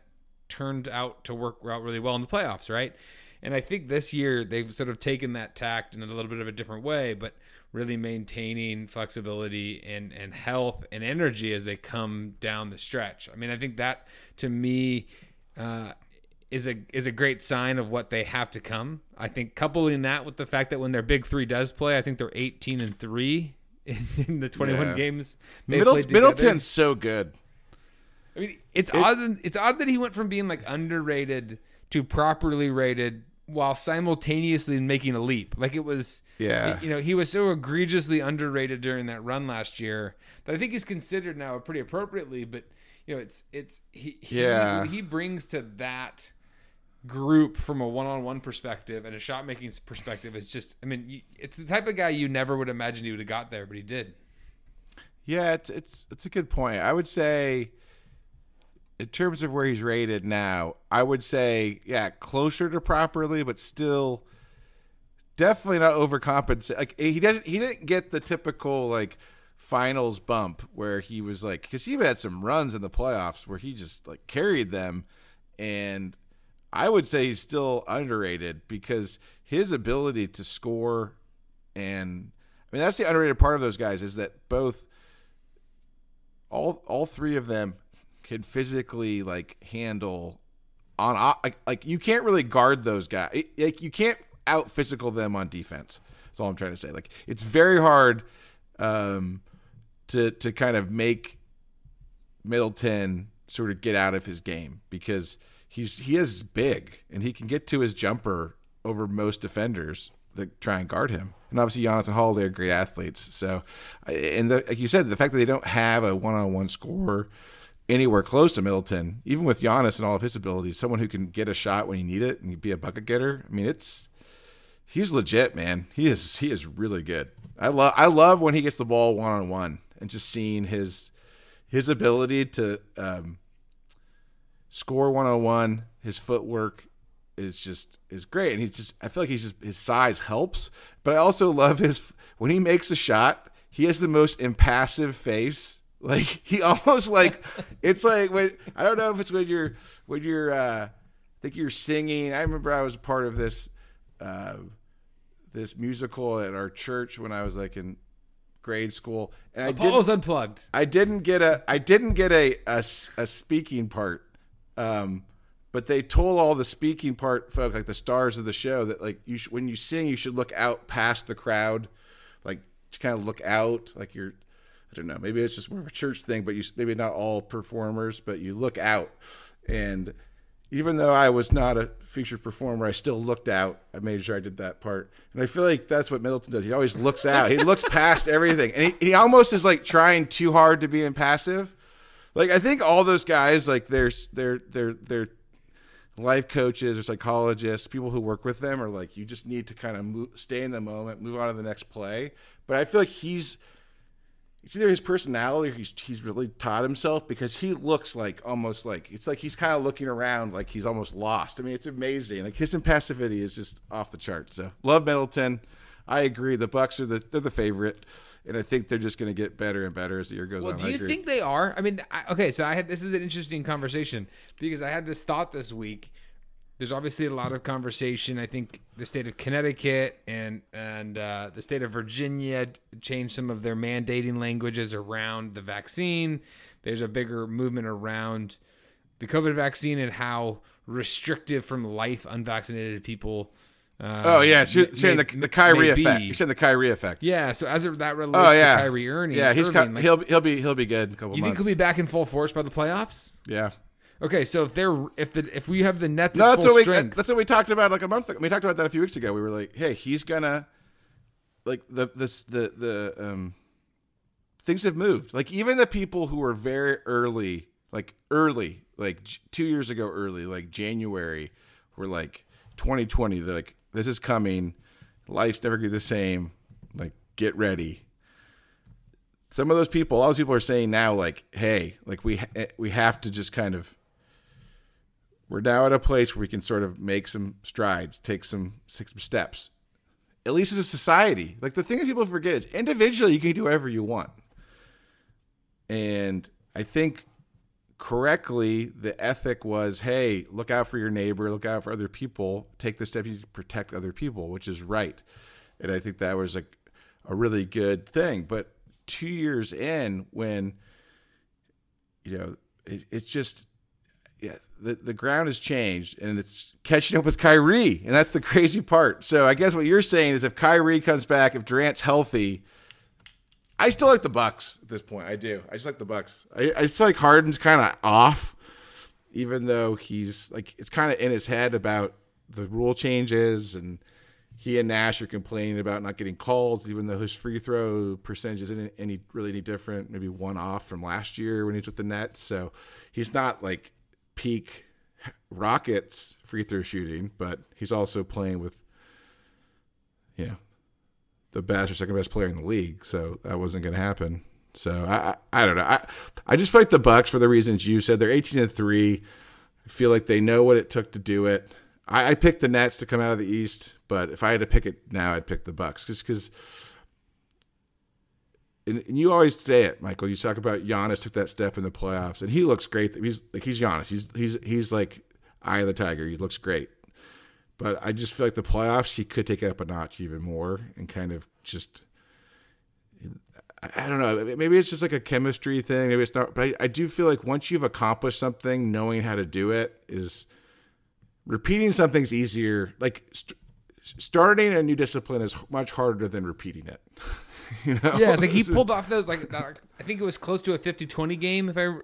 [0.49, 2.93] turned out to work out really well in the playoffs, right?
[3.41, 6.39] And I think this year they've sort of taken that tact in a little bit
[6.39, 7.33] of a different way, but
[7.73, 13.29] really maintaining flexibility and and health and energy as they come down the stretch.
[13.31, 14.07] I mean, I think that
[14.37, 15.07] to me
[15.57, 15.93] uh,
[16.49, 19.01] is a is a great sign of what they have to come.
[19.17, 22.01] I think coupling that with the fact that when their big three does play, I
[22.01, 23.55] think they're 18 and three
[23.85, 24.93] in, in the 21 Yeah.
[24.95, 26.11] games they Middle, played.
[26.11, 27.33] Middleton's so good.
[28.35, 29.39] I mean, it's odd.
[29.43, 35.15] It's odd that he went from being like underrated to properly rated while simultaneously making
[35.15, 35.55] a leap.
[35.57, 36.79] Like it was, Yeah.
[36.81, 40.71] you know, he was so egregiously underrated during that run last year that I think
[40.71, 42.43] he's considered now pretty appropriately.
[42.45, 42.63] But
[43.05, 44.85] you know, it's it's he he, Yeah.
[44.85, 46.31] he brings to that
[47.07, 51.57] group from a one-on-one perspective and a shot making perspective is just i mean it's
[51.57, 53.81] the type of guy you never would imagine he would have got there but he
[53.81, 54.13] did
[55.25, 56.79] Yeah, it's it's it's a good point.
[56.79, 57.71] I would say
[59.01, 63.57] in terms of where he's rated now, I would say yeah, closer to properly, but
[63.57, 64.23] still
[65.35, 66.77] definitely not overcompensate.
[66.77, 69.17] Like he doesn't he didn't get the typical like
[69.57, 73.57] finals bump where he was like cuz he had some runs in the playoffs where
[73.57, 75.05] he just like carried them
[75.57, 76.15] and
[76.71, 81.13] I would say he's still underrated because his ability to score
[81.75, 82.31] and
[82.71, 84.85] I mean that's the underrated part of those guys is that both
[86.49, 87.75] all all three of them
[88.31, 90.39] can physically like handle
[90.97, 94.17] on like, like you can't really guard those guys like you can't
[94.47, 98.23] out physical them on defense that's all i'm trying to say like it's very hard
[98.79, 99.41] um
[100.07, 101.39] to to kind of make
[102.45, 107.33] middleton sort of get out of his game because he's he is big and he
[107.33, 111.33] can get to his jumper over most defenders that try and guard him.
[111.49, 113.35] And obviously, Giannis and Holiday are great athletes.
[113.35, 113.63] So,
[114.07, 117.27] and the, like you said, the fact that they don't have a one-on-one scorer
[117.89, 121.27] anywhere close to Middleton, even with Giannis and all of his abilities, someone who can
[121.27, 123.45] get a shot when you need it and be a bucket getter.
[123.47, 124.09] I mean, it's
[124.85, 125.87] he's legit, man.
[125.93, 127.29] He is he is really good.
[127.59, 131.11] I love I love when he gets the ball one-on-one and just seeing his
[131.67, 133.39] his ability to um,
[134.69, 136.85] score one-on-one, his footwork
[137.37, 140.71] is just is great, and he's just I feel like he's just his size helps,
[141.03, 145.15] but I also love his when he makes a shot, he has the most impassive
[145.15, 145.80] face.
[146.01, 147.43] Like he almost like
[147.81, 150.89] it's like when I don't know if it's when you're when you're uh, I
[151.41, 152.33] think you're singing.
[152.33, 153.69] I remember I was part of this
[154.19, 154.57] uh,
[155.53, 157.97] this musical at our church when I was like in
[158.61, 160.67] grade school, and I didn't, unplugged.
[160.73, 164.25] I didn't get a I didn't get a a speaking part,
[164.77, 165.23] um,
[165.71, 169.01] but they told all the speaking part folk like the stars of the show that
[169.01, 171.87] like you sh- when you sing you should look out past the crowd,
[172.43, 172.59] like
[172.91, 174.33] to kind of look out like you're
[174.91, 177.13] I don't know maybe it's just more of a church thing, but you maybe not
[177.13, 179.11] all performers, but you look out
[179.67, 180.13] and
[180.71, 183.81] even though I was not a featured performer, I still looked out.
[183.93, 186.65] I made sure I did that part, and I feel like that's what Middleton does.
[186.65, 187.51] He always looks out.
[187.51, 191.03] He looks past everything, and he, he almost is like trying too hard to be
[191.03, 191.75] impassive.
[192.33, 195.29] Like I think all those guys, like there's they're they're they're
[196.17, 199.73] life coaches or psychologists, people who work with them, are like you just need to
[199.73, 202.31] kind of move, stay in the moment, move on to the next play.
[202.65, 203.57] But I feel like he's
[204.63, 208.85] it's either his personality or he's he's really taught himself because he looks like almost
[208.85, 211.59] like it's like he's kind of looking around like he's almost lost.
[211.59, 212.43] I mean, it's amazing.
[212.43, 214.55] Like his impassivity is just off the charts.
[214.55, 215.61] So love Middleton.
[216.07, 216.55] I agree.
[216.55, 218.05] The Bucks are the they're the favorite,
[218.45, 220.63] and I think they're just going to get better and better as the year goes
[220.63, 220.79] Well, on.
[220.79, 221.73] do you think they are?
[221.77, 224.27] I mean, I, okay, so I had this is an interesting conversation
[224.59, 226.11] because I had this thought this week.
[226.81, 228.39] There's obviously a lot of conversation.
[228.39, 232.69] I think the state of Connecticut and and uh, the state of Virginia
[233.01, 236.39] changed some of their mandating languages around the vaccine.
[236.81, 238.57] There's a bigger movement around
[239.19, 243.51] the COVID vaccine and how restrictive from life unvaccinated people.
[243.99, 246.23] Uh, Oh yeah, so you're saying may- the the Kyrie effect.
[246.23, 247.21] You're saying the Kyrie effect.
[247.21, 250.17] Yeah, so as that relates Oh yeah, to Kyrie Irving, Yeah, he's Irving, like, he'll
[250.21, 252.25] he'll be he'll be good in a couple you think he'll be back in full
[252.25, 253.33] force by the playoffs?
[253.45, 253.69] yeah.
[254.21, 256.73] Okay, so if they're if the if we have the Nets No, at that's full
[256.75, 258.39] what we strength, that's what we talked about like a month ago.
[258.39, 259.33] We talked about that a few weeks ago.
[259.33, 260.67] We were like, hey, he's gonna
[261.65, 263.55] like the this the the um
[264.61, 265.33] things have moved.
[265.33, 270.07] Like even the people who were very early, like early, like j- two years ago,
[270.07, 271.51] early, like January,
[271.95, 272.45] were like
[272.77, 273.39] 2020.
[273.39, 274.75] They're like, this is coming.
[275.27, 276.51] Life's never gonna be the same.
[276.93, 278.03] Like, get ready.
[279.49, 282.39] Some of those people, a lot of people are saying now, like, hey, like we
[282.77, 283.95] we have to just kind of
[285.51, 288.75] we're now at a place where we can sort of make some strides, take some
[288.87, 289.69] take some steps.
[290.45, 291.57] At least as a society.
[291.59, 294.29] Like the thing that people forget is individually you can do whatever you want.
[295.89, 297.25] And I think
[297.97, 302.69] correctly the ethic was, hey, look out for your neighbor, look out for other people,
[302.79, 305.21] take the steps to protect other people, which is right.
[305.81, 306.77] And I think that was like
[307.25, 308.43] a really good thing.
[308.43, 308.73] But
[309.05, 310.75] two years in, when
[312.23, 313.67] you know, it, it's just
[314.41, 318.01] yeah, the, the ground has changed and it's catching up with Kyrie.
[318.05, 319.23] And that's the crazy part.
[319.23, 322.63] So I guess what you're saying is if Kyrie comes back, if Durant's healthy,
[323.79, 325.27] I still like the Bucks at this point.
[325.27, 325.63] I do.
[325.69, 326.45] I just like the Bucks.
[326.55, 328.55] I, I feel like Harden's kind of off,
[329.31, 332.15] even though he's like it's kind of in his head about
[332.49, 333.99] the rule changes and
[334.57, 338.61] he and Nash are complaining about not getting calls, even though his free throw percentage
[338.61, 340.11] isn't any really any different.
[340.11, 342.39] Maybe one off from last year when he's with the Nets.
[342.39, 342.71] So
[343.11, 343.91] he's not like
[344.35, 344.85] peak
[345.49, 348.77] Rockets free throw shooting, but he's also playing with,
[350.35, 350.55] you know,
[351.51, 353.05] the best or second best player in the league.
[353.05, 354.41] So that wasn't going to happen.
[354.73, 355.83] So I, I, I don't know.
[355.83, 356.05] I,
[356.47, 358.19] I just like the Bucks for the reasons you said.
[358.19, 359.21] They're eighteen and three.
[359.85, 361.71] I feel like they know what it took to do it.
[362.07, 364.61] I, I picked the Nets to come out of the East, but if I had
[364.61, 366.51] to pick it now, I'd pick the Bucks just because.
[368.91, 370.27] And, and you always say it, Michael.
[370.27, 373.15] You talk about Giannis took that step in the playoffs, and he looks great.
[373.15, 374.07] He's like he's Giannis.
[374.07, 375.21] He's he's he's like
[375.61, 376.27] eye of the tiger.
[376.27, 376.89] He looks great.
[377.77, 380.41] But I just feel like the playoffs, he could take it up a notch even
[380.41, 382.01] more and kind of just.
[383.95, 384.55] I don't know.
[384.57, 386.09] Maybe it's just like a chemistry thing.
[386.09, 386.53] Maybe it's not.
[386.53, 390.03] But I, I do feel like once you've accomplished something, knowing how to do it
[390.07, 390.47] is
[391.47, 392.93] repeating something's easier.
[392.99, 393.57] Like st-
[394.03, 397.01] starting a new discipline is much harder than repeating it.
[397.85, 398.15] you know?
[398.17, 400.79] yeah, it's like he pulled off those like I think it was close to a
[400.79, 401.69] 50-20 game.
[401.69, 401.95] If I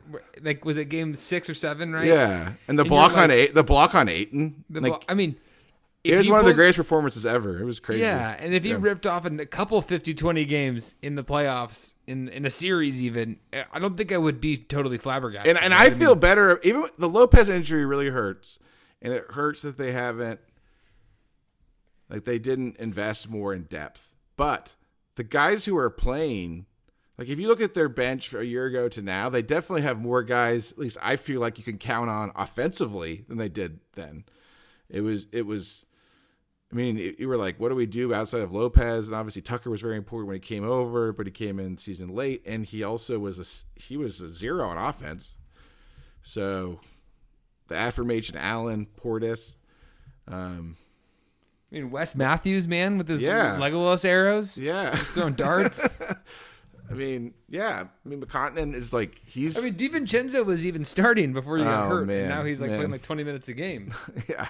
[0.42, 1.94] like, was it game six or seven?
[1.94, 2.06] Right?
[2.06, 4.92] Yeah, and the And block you're on like- eight, the block on Ayton, The like
[4.92, 5.36] ball- I mean,
[6.04, 7.60] it was one of the greatest performances ever.
[7.60, 8.04] It was crazy.
[8.04, 8.78] Yeah, and if he Yeah.
[8.80, 13.64] ripped off a couple 50-20 games in the playoffs in in a series, even eh,
[13.74, 15.50] I don't think I would be totally flabbergasted.
[15.50, 16.60] and and know I what feel better.
[16.64, 18.58] Even the Lopez injury really hurts,
[19.02, 20.40] and it hurts that they haven't,
[22.10, 24.14] like they didn't invest more in depth.
[24.38, 24.76] But
[25.18, 26.68] the guys who are playing,
[27.18, 30.00] like if you look at their bench a year ago to now, they definitely have
[30.00, 30.72] more guys.
[30.72, 34.24] At least I feel like you can count on offensively than they did then.
[34.90, 35.86] It was it was.
[36.72, 39.08] I mean, you were like, what do we do outside of Lopez?
[39.08, 42.10] And obviously Tucker was very important when he came over, but he came in season
[42.10, 45.36] late, and he also was a he was a zero on offense.
[46.22, 46.82] So,
[47.70, 49.56] the affirmation Allen Portis.
[50.28, 50.76] Um,
[51.72, 53.58] I mean, Wes Matthews, man, with his Yeah.
[53.60, 56.00] Legolas arrows, yeah, He's throwing darts.
[56.90, 57.84] I mean, yeah.
[58.06, 61.86] I mean, McConaughey is like he's I mean, DiVincenzo was even starting before he got
[61.86, 62.80] Oh, hurt, man, and now he's like man.
[62.80, 63.94] playing like 20 minutes a game.
[64.30, 64.48] yeah,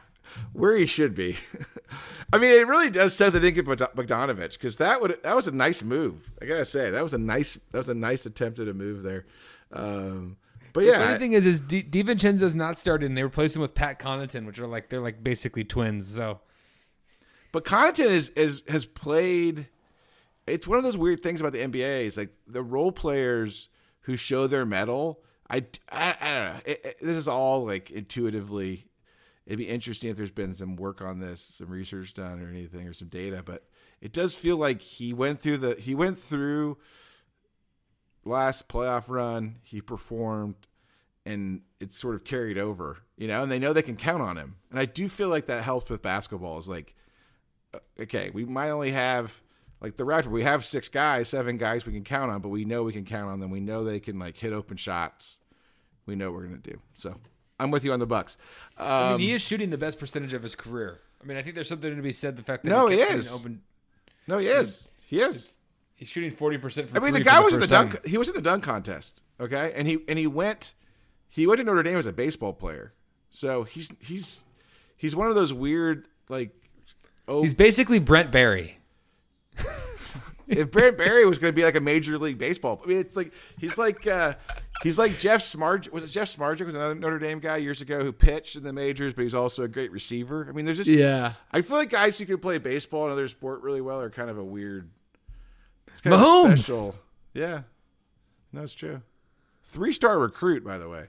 [0.53, 1.37] where he should be.
[2.33, 5.51] I mean, it really does set the Dinkin Bogdanovic because that would that was a
[5.51, 6.31] nice move.
[6.39, 9.01] I gotta say that was a nice that was a nice attempt at a move
[9.01, 9.25] there.
[9.73, 10.37] Um,
[10.73, 13.15] but yeah, The funny thing is, is Di- DiVincenzo's not starting.
[13.15, 16.13] They replaced him with Pat Connaughton, which are like they're like basically twins.
[16.13, 16.39] So
[17.57, 19.67] But Connaughton is, is has played.
[20.45, 22.03] It's one of those weird things about the NBA.
[22.05, 23.69] Is like the role players
[24.01, 25.23] who show their mettle.
[25.49, 26.59] I, I, I don't know.
[26.67, 28.85] It, it- this is all like intuitively.
[29.47, 32.87] It'd be interesting if there's been some work on this, some research done, or anything,
[32.87, 33.41] or some data.
[33.43, 33.63] But
[34.01, 36.77] it does feel like he went through the he went through
[38.23, 39.55] last playoff run.
[39.63, 40.57] He performed,
[41.25, 42.97] and it sort of carried over.
[43.17, 44.57] You know, and they know they can count on him.
[44.69, 46.59] And I do feel like that helps with basketball.
[46.59, 46.93] Is like
[47.99, 49.39] okay, we might only have
[49.81, 52.65] like the Raptors, we have six guys, seven guys we can count on, but we
[52.65, 53.51] know we can count on them.
[53.51, 55.39] We know they can like hit open shots.
[56.05, 56.79] We know what we're gonna do.
[56.93, 57.15] So
[57.59, 58.37] I'm with you on the Bucks.
[58.77, 60.99] I Um, mean, he is shooting the best percentage of his career.
[61.21, 63.01] I mean, I think there's something to be said the fact that No, he, he
[63.03, 63.31] is.
[63.31, 63.61] Open,
[64.27, 64.89] no, he is.
[65.05, 65.57] He is.
[65.95, 66.89] he's shooting 40 percent.
[66.95, 68.05] I mean, the guy was in the dunk.
[68.05, 69.23] He was in the dunk contest.
[69.39, 70.73] Okay, and he and he went.
[71.29, 72.93] He went to Notre Dame as a baseball player.
[73.29, 74.45] So he's he's
[74.95, 76.51] he's one of those weird like.
[77.27, 78.77] Oh, He's basically Brent Barry.
[80.47, 83.15] if Brent Barry was going to be like a major league baseball, I mean, it's
[83.17, 84.35] like he's like uh,
[84.81, 85.91] he's like Jeff Smart.
[85.91, 86.65] Was it Jeff Smargic?
[86.65, 89.63] Was another Notre Dame guy years ago who pitched in the majors, but he's also
[89.63, 90.45] a great receiver.
[90.47, 91.33] I mean, there's just Yeah.
[91.51, 94.29] I feel like guys who can play baseball and other sport really well are kind
[94.29, 94.89] of a weird.
[95.87, 96.53] It's kind Mahomes.
[96.53, 96.95] of special.
[97.33, 97.61] Yeah,
[98.53, 99.01] no, it's true.
[99.63, 101.07] Three star recruit, by the way.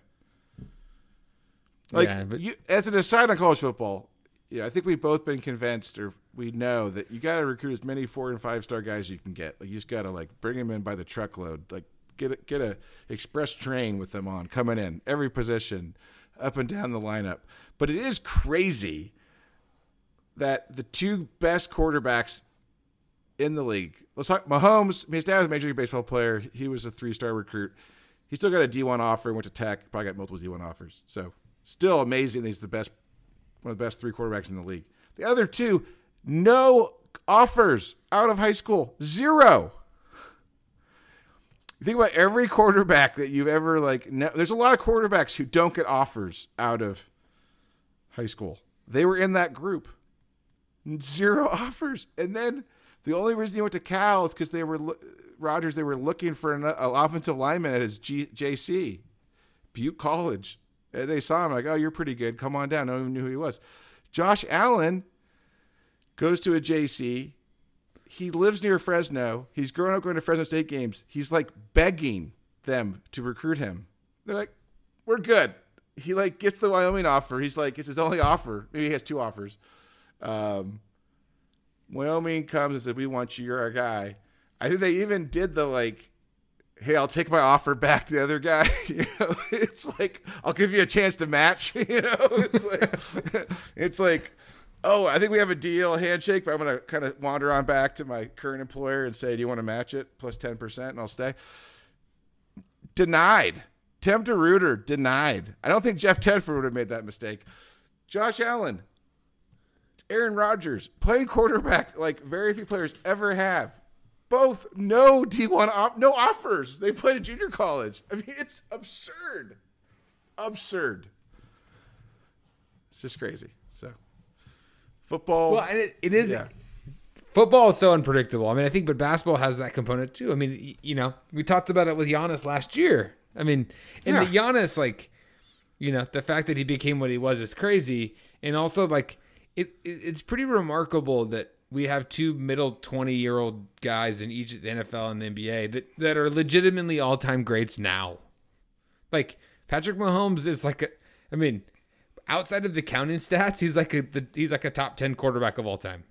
[1.92, 4.08] Like Yeah, but- you, as an aside on college football,
[4.50, 7.72] yeah, I think we've both been convinced, or we know that you got to recruit
[7.72, 9.60] as many four and five star guys you can get.
[9.60, 11.70] Like you just got to like bring them in by the truckload.
[11.70, 11.84] Like
[12.16, 12.76] get a, get a
[13.08, 15.96] express train with them on coming in every position,
[16.40, 17.38] up and down the lineup.
[17.78, 19.12] But it is crazy
[20.36, 22.42] that the two best quarterbacks
[23.38, 23.96] in the league.
[24.16, 25.06] Let's talk Mahomes.
[25.06, 26.42] I mean, his dad was a major league baseball player.
[26.52, 27.72] He was a three star recruit.
[28.28, 29.32] He still got a D one offer.
[29.32, 29.90] Went to Tech.
[29.90, 31.02] Probably got multiple D one offers.
[31.06, 31.32] So
[31.62, 32.44] still amazing.
[32.44, 32.90] He's the best,
[33.62, 34.84] one of the best three quarterbacks in the league.
[35.16, 35.84] The other two,
[36.24, 36.94] no
[37.26, 38.94] offers out of high school.
[39.02, 39.72] Zero.
[41.80, 44.08] You think about every quarterback that you've ever like.
[44.10, 47.08] There's a lot of quarterbacks who don't get offers out of
[48.10, 48.58] high school.
[48.86, 49.88] They were in that group.
[51.00, 52.64] Zero offers, and then
[53.04, 54.96] the only reason he went to Cal is because they were
[55.38, 55.74] Rogers.
[55.74, 59.00] They were looking for an, an offensive lineman at his G, JC,
[59.72, 60.58] Butte College.
[60.92, 62.38] And they saw him like, "Oh, you're pretty good.
[62.38, 63.60] Come on down." No one knew who he was.
[64.10, 65.04] Josh Allen
[66.16, 67.32] goes to a JC.
[68.08, 69.48] He lives near Fresno.
[69.52, 71.04] He's grown up going to Fresno State games.
[71.06, 72.32] He's like begging
[72.64, 73.86] them to recruit him.
[74.24, 74.52] They're like,
[75.04, 75.54] "We're good."
[75.96, 77.40] He like gets the Wyoming offer.
[77.40, 78.68] He's like, it's his only offer.
[78.72, 79.58] Maybe he has two offers.
[80.22, 80.80] Um,
[81.90, 83.44] Wyoming comes and said, "We want you.
[83.46, 84.16] You're our guy."
[84.60, 86.07] I think they even did the like,
[86.80, 90.52] "Hey, I'll take my offer back." to The other guy, you know, it's like, "I'll
[90.52, 94.32] give you a chance to match." You know, it's like, it's like,
[94.84, 97.52] "Oh, I think we have a deal, a handshake, but I'm gonna kind of wander
[97.52, 100.36] on back to my current employer and say, "Do you want to match it plus
[100.36, 101.34] ten percent?" And I'll stay.
[102.94, 103.62] Denied.
[104.00, 105.54] Tim DeRuyter denied.
[105.62, 107.40] I don't think Jeff Tedford would have made that mistake.
[108.06, 108.82] Josh Allen,
[110.08, 113.80] Aaron Rodgers, playing quarterback like very few players ever have.
[114.28, 116.78] Both no D1 op- no offers.
[116.78, 118.02] They played at junior college.
[118.10, 119.56] I mean, it's absurd.
[120.36, 121.08] Absurd.
[122.90, 123.48] It's just crazy.
[123.70, 123.92] So
[125.06, 125.52] football.
[125.52, 126.30] Well, and it, it is.
[126.30, 126.48] yeah.
[127.32, 128.48] Football is so unpredictable.
[128.48, 130.32] I mean, I think, but basketball has that component too.
[130.32, 133.14] I mean, you know, we talked about it with Giannis last year.
[133.36, 133.70] I mean,
[134.04, 135.10] and the Giannis, like,
[135.78, 139.18] you know, the fact that he became what he was is crazy, and also like,
[139.54, 144.30] it, it it's pretty remarkable that we have two middle twenty year old guys in
[144.30, 148.18] each of the NFL and the NBA that that are legitimately all time greats now.
[149.12, 150.88] Like Patrick Mahomes is like a,
[151.32, 151.62] I mean,
[152.26, 155.58] outside of the counting stats, he's like a the, he's like a top ten quarterback
[155.58, 156.04] of all time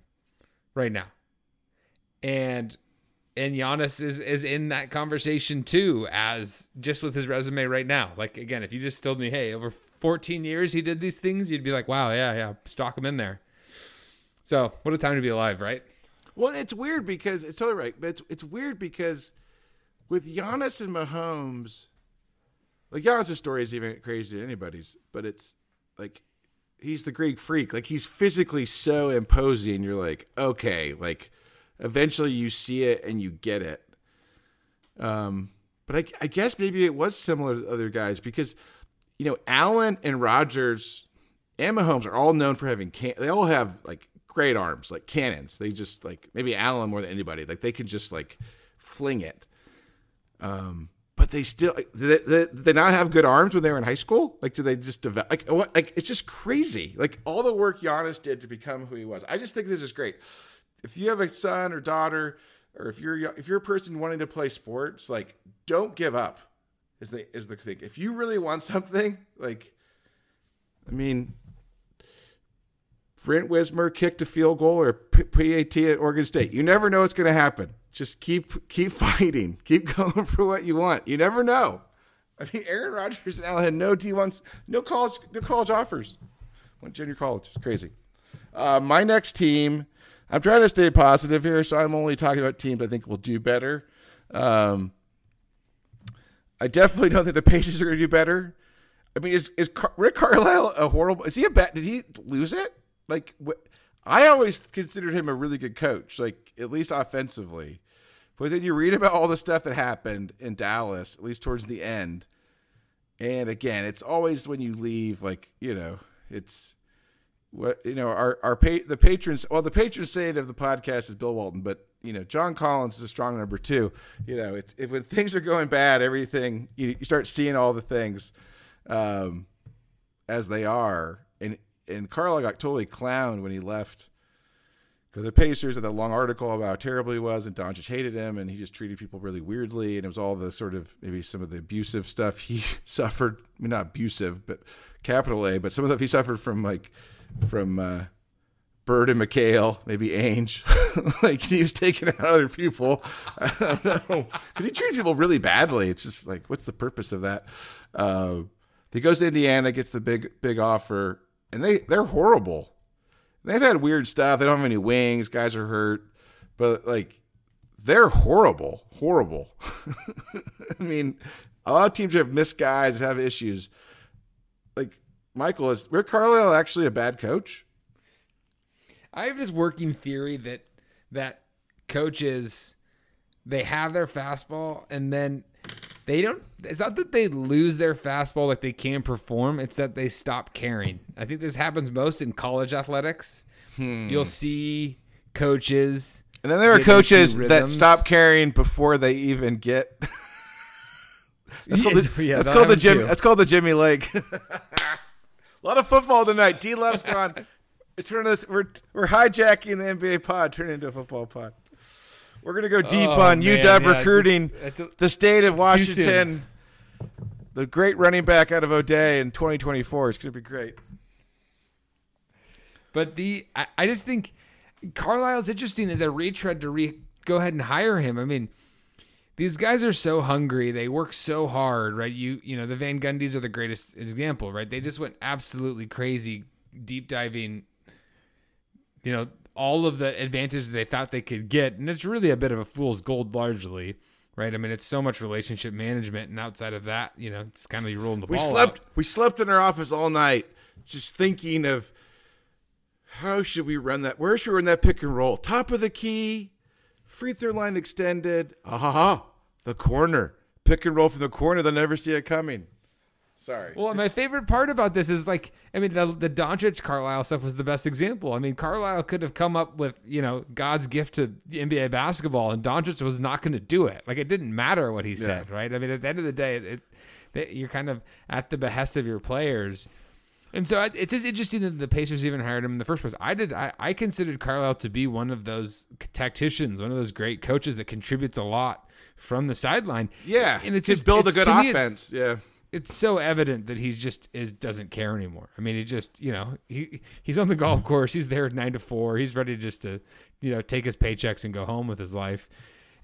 [0.74, 1.06] right now.
[2.22, 2.76] And
[3.36, 8.12] and Giannis is is in that conversation too, as just with his resume right now.
[8.16, 11.50] Like again, if you just told me, hey, over 14 years he did these things,
[11.50, 13.40] you'd be like, wow, yeah, yeah, stock him in there.
[14.48, 15.82] So what a time to be alive, right?
[16.34, 19.30] Well, it's weird because it's totally right, but it's it's weird because
[20.08, 21.88] with Giannis and Mahomes,
[22.90, 25.54] like Giannis' story is even crazy to anybody's, but it's
[25.98, 26.22] like
[26.78, 27.74] he's the Greek freak.
[27.74, 29.82] Like he's physically so imposing.
[29.82, 31.30] You're like, okay, like
[31.78, 33.82] eventually you see it and you get it.
[34.98, 35.50] Um,
[35.86, 38.54] but I, I guess maybe it was similar to other guys because,
[39.18, 41.06] you know, Allen and Rodgers
[41.58, 44.08] and Mahomes are all known for having can- they all have like
[44.38, 45.58] great arms, like cannons.
[45.58, 47.44] They just like maybe Allen more than anybody.
[47.44, 48.38] Like they can just like
[48.76, 49.48] fling it.
[50.40, 53.94] Um, but they still they, they not have good arms when they were in high
[53.94, 54.36] school?
[54.40, 55.28] Like, did they just develop?
[55.28, 55.74] Like, what?
[55.74, 56.94] Like, it's just crazy.
[56.96, 59.24] Like all the work Giannis did to become who he was.
[59.28, 60.16] I just think this is great
[60.84, 62.38] if you have a son or daughter,
[62.76, 65.34] or if you're if you're a person wanting to play sports, like
[65.66, 66.38] don't give up.
[67.00, 67.78] Is the is the thing.
[67.80, 69.72] If you really want something, like,
[70.88, 71.34] I mean,
[73.24, 76.52] Brent Wismer kicked a field goal or PAT at Oregon State.
[76.52, 77.74] You never know what's going to happen.
[77.92, 79.58] Just keep keep fighting.
[79.64, 81.06] Keep going for what you want.
[81.08, 81.82] You never know.
[82.40, 86.18] I mean, Aaron Rodgers now had no D1s, no college, no college offers.
[86.80, 87.50] Went junior college.
[87.52, 87.90] It's crazy.
[88.54, 89.86] Uh, my next team
[90.30, 93.16] I'm trying to stay positive here, so I'm only talking about teams I think will
[93.16, 93.86] do better.
[94.32, 94.92] Um,
[96.60, 98.54] I definitely don't think the Pacers are going to do better.
[99.16, 101.24] I mean, is is Car- Rick Carlisle a horrible?
[101.24, 101.74] Is he a bad?
[101.74, 102.77] Did he lose it?
[103.08, 103.52] Like, wh-
[104.04, 107.80] I always considered him a really good coach, like at least offensively.
[108.36, 111.64] But then you read about all the stuff that happened in Dallas, at least towards
[111.64, 112.26] the end.
[113.18, 115.98] And again, it's always when you leave, like you know,
[116.30, 116.76] it's
[117.50, 121.08] what you know our our pa- the patrons well the patron saint of the podcast
[121.08, 123.90] is bill walton but you know john collins is a strong number two
[124.26, 127.72] you know it's if when things are going bad everything you, you start seeing all
[127.72, 128.32] the things
[128.86, 129.46] um
[130.28, 131.20] as they are
[131.88, 134.08] and carlisle got totally clowned when he left
[135.10, 138.14] because the Pacers had that long article about how terrible he was, and Doncic hated
[138.14, 140.94] him, and he just treated people really weirdly, and it was all the sort of
[141.00, 143.38] maybe some of the abusive stuff he suffered.
[143.40, 144.60] I mean, not abusive, but
[145.02, 146.92] capital A, but some of the stuff he suffered from like
[147.48, 148.04] from uh,
[148.84, 150.62] Bird and McHale, maybe Ainge.
[151.22, 153.02] like he was taking out other people.
[153.58, 155.88] Because he treats people really badly.
[155.88, 157.46] It's just like, what's the purpose of that?
[157.94, 158.42] Uh,
[158.92, 161.20] he goes to Indiana, gets the big big offer,
[161.52, 162.74] and they they're horrible.
[163.44, 164.40] They've had weird stuff.
[164.40, 165.28] They don't have any wings.
[165.28, 166.02] Guys are hurt,
[166.56, 167.20] but like
[167.78, 169.48] they're horrible, horrible.
[170.80, 171.16] I mean,
[171.64, 173.70] a lot of teams have missed guys, have issues.
[174.76, 174.98] Like
[175.34, 177.64] Michael, is Rick Carlisle actually a bad coach?
[179.14, 180.64] I have this working theory that
[181.12, 181.42] that
[181.88, 182.74] coaches
[183.46, 185.42] they have their fastball and then
[186.08, 189.94] they don't it's not that they lose their fastball like they can't perform it's that
[189.94, 193.44] they stop caring i think this happens most in college athletics
[193.76, 194.08] hmm.
[194.08, 194.98] you'll see
[195.34, 200.00] coaches and then there are coaches that stop caring before they even get
[201.66, 204.10] that's called the, yeah, that's called the Jim, that's called the jimmy lake
[205.62, 206.60] a lot of football tonight.
[206.60, 207.46] D Love's gone.
[208.04, 208.46] Turn this.
[208.48, 210.52] We're we're hijacking the NBA pod.
[210.52, 211.52] Turn it into a football pod.
[212.42, 215.58] We're gonna go deep oh, on man, UW yeah, recruiting it's, it's the state of
[215.58, 216.44] Washington.
[217.54, 220.76] The great running back out of O'Dea in 2024 is gonna be great.
[222.92, 224.32] But the I, I just think
[224.94, 228.18] Carlisle's interesting as a retread to re, go ahead and hire him.
[228.18, 228.48] I mean,
[229.36, 230.70] these guys are so hungry.
[230.70, 232.12] They work so hard, right?
[232.12, 234.68] You you know the Van Gundys are the greatest example, right?
[234.68, 236.44] They just went absolutely crazy,
[236.84, 237.64] deep diving.
[239.02, 242.36] You know all of the advantages they thought they could get, and it's really a
[242.36, 243.96] bit of a fool's gold, largely,
[244.36, 244.54] right?
[244.54, 247.84] I mean, it's so much relationship management, and outside of that, you know, it's kind
[247.84, 248.46] of you rolling the we ball.
[248.46, 248.80] We slept.
[248.80, 248.86] Out.
[248.94, 250.46] We slept in our office all night,
[250.84, 251.92] just thinking of
[253.20, 254.18] how should we run that?
[254.18, 255.36] Where should we run that pick and roll?
[255.36, 256.52] Top of the key
[257.08, 258.54] Free throw line extended.
[258.66, 259.24] Aha,
[259.64, 260.34] the corner.
[260.64, 261.62] Pick and roll from the corner.
[261.62, 262.66] They'll never see it coming.
[263.40, 263.72] Sorry.
[263.76, 267.42] Well, my favorite part about this is like, I mean, the the Doncic Carlisle stuff
[267.44, 268.32] was the best example.
[268.32, 272.50] I mean, Carlisle could have come up with, you know, God's gift to NBA basketball,
[272.50, 274.02] and Doncic was not going to do it.
[274.08, 275.54] Like, it didn't matter what he said, yeah.
[275.54, 275.72] right?
[275.72, 276.80] I mean, at the end of the day, it,
[277.32, 279.88] it, you're kind of at the behest of your players.
[280.52, 283.14] And so it's just interesting that the Pacers even hired him in the first place.
[283.20, 283.52] I did.
[283.52, 287.76] I, I considered Carlisle to be one of those tacticians, one of those great coaches
[287.76, 290.08] that contributes a lot from the sideline.
[290.24, 292.10] Yeah, and it's just build a good offense.
[292.12, 292.36] yeah,
[292.72, 295.48] it's so evident that he just is doesn't care anymore.
[295.56, 298.12] I mean, he just you know he he's on the golf course.
[298.12, 299.16] He's there nine to four.
[299.16, 300.00] He's ready just to
[300.40, 302.48] you know take his paychecks and go home with his life.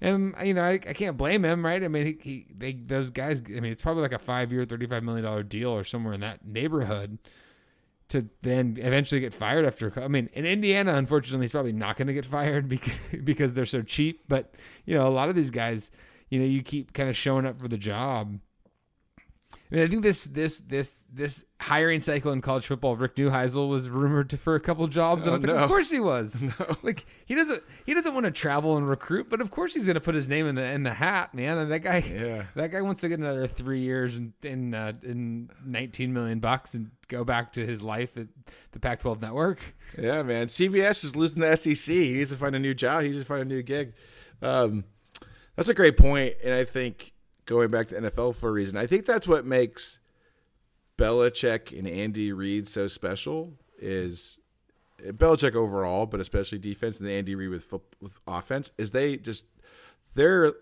[0.01, 1.83] And you know, I, I can't blame him, right?
[1.83, 3.41] I mean, he, he they those guys.
[3.47, 6.13] I mean, it's probably like a five year, thirty five million dollar deal or somewhere
[6.13, 7.17] in that neighborhood
[8.09, 9.91] to then eventually get fired after.
[10.01, 13.65] I mean, in Indiana, unfortunately, he's probably not going to get fired because because they're
[13.65, 14.23] so cheap.
[14.27, 14.53] But
[14.85, 15.91] you know, a lot of these guys,
[16.29, 18.37] you know, you keep kind of showing up for the job
[19.75, 23.67] I mean, I think this this this this hiring cycle in college football, Rick Neuheisel
[23.67, 25.63] was rumored to for a couple jobs, and I was Oh, like, no.
[25.63, 26.41] of course he was.
[26.59, 26.75] No.
[26.81, 29.95] Like he doesn't he doesn't want to travel and recruit, but of course he's going
[29.95, 31.57] to put his name in the in the hat, man.
[31.57, 32.45] And that guy, Yeah.
[32.55, 36.73] that guy wants to get another three years in in, uh, in nineteen million bucks
[36.73, 38.27] and go back to his life at
[38.71, 39.75] the Pac-12 network.
[39.99, 40.47] Yeah, man.
[40.47, 41.93] CBS is losing the SEC.
[41.93, 43.01] He needs to find a new job.
[43.03, 43.93] He needs to find a new gig.
[44.41, 44.85] Um,
[45.55, 47.11] that's a great point, and I think
[47.45, 49.99] going back to NFL for a reason, I think that's what makes
[50.97, 53.53] Belichick and Andy Reid so special.
[53.79, 54.39] Is
[55.01, 57.71] Belichick overall, but especially defense, and Andy Reid with
[58.01, 59.45] with offense, is they just
[60.15, 60.53] they're.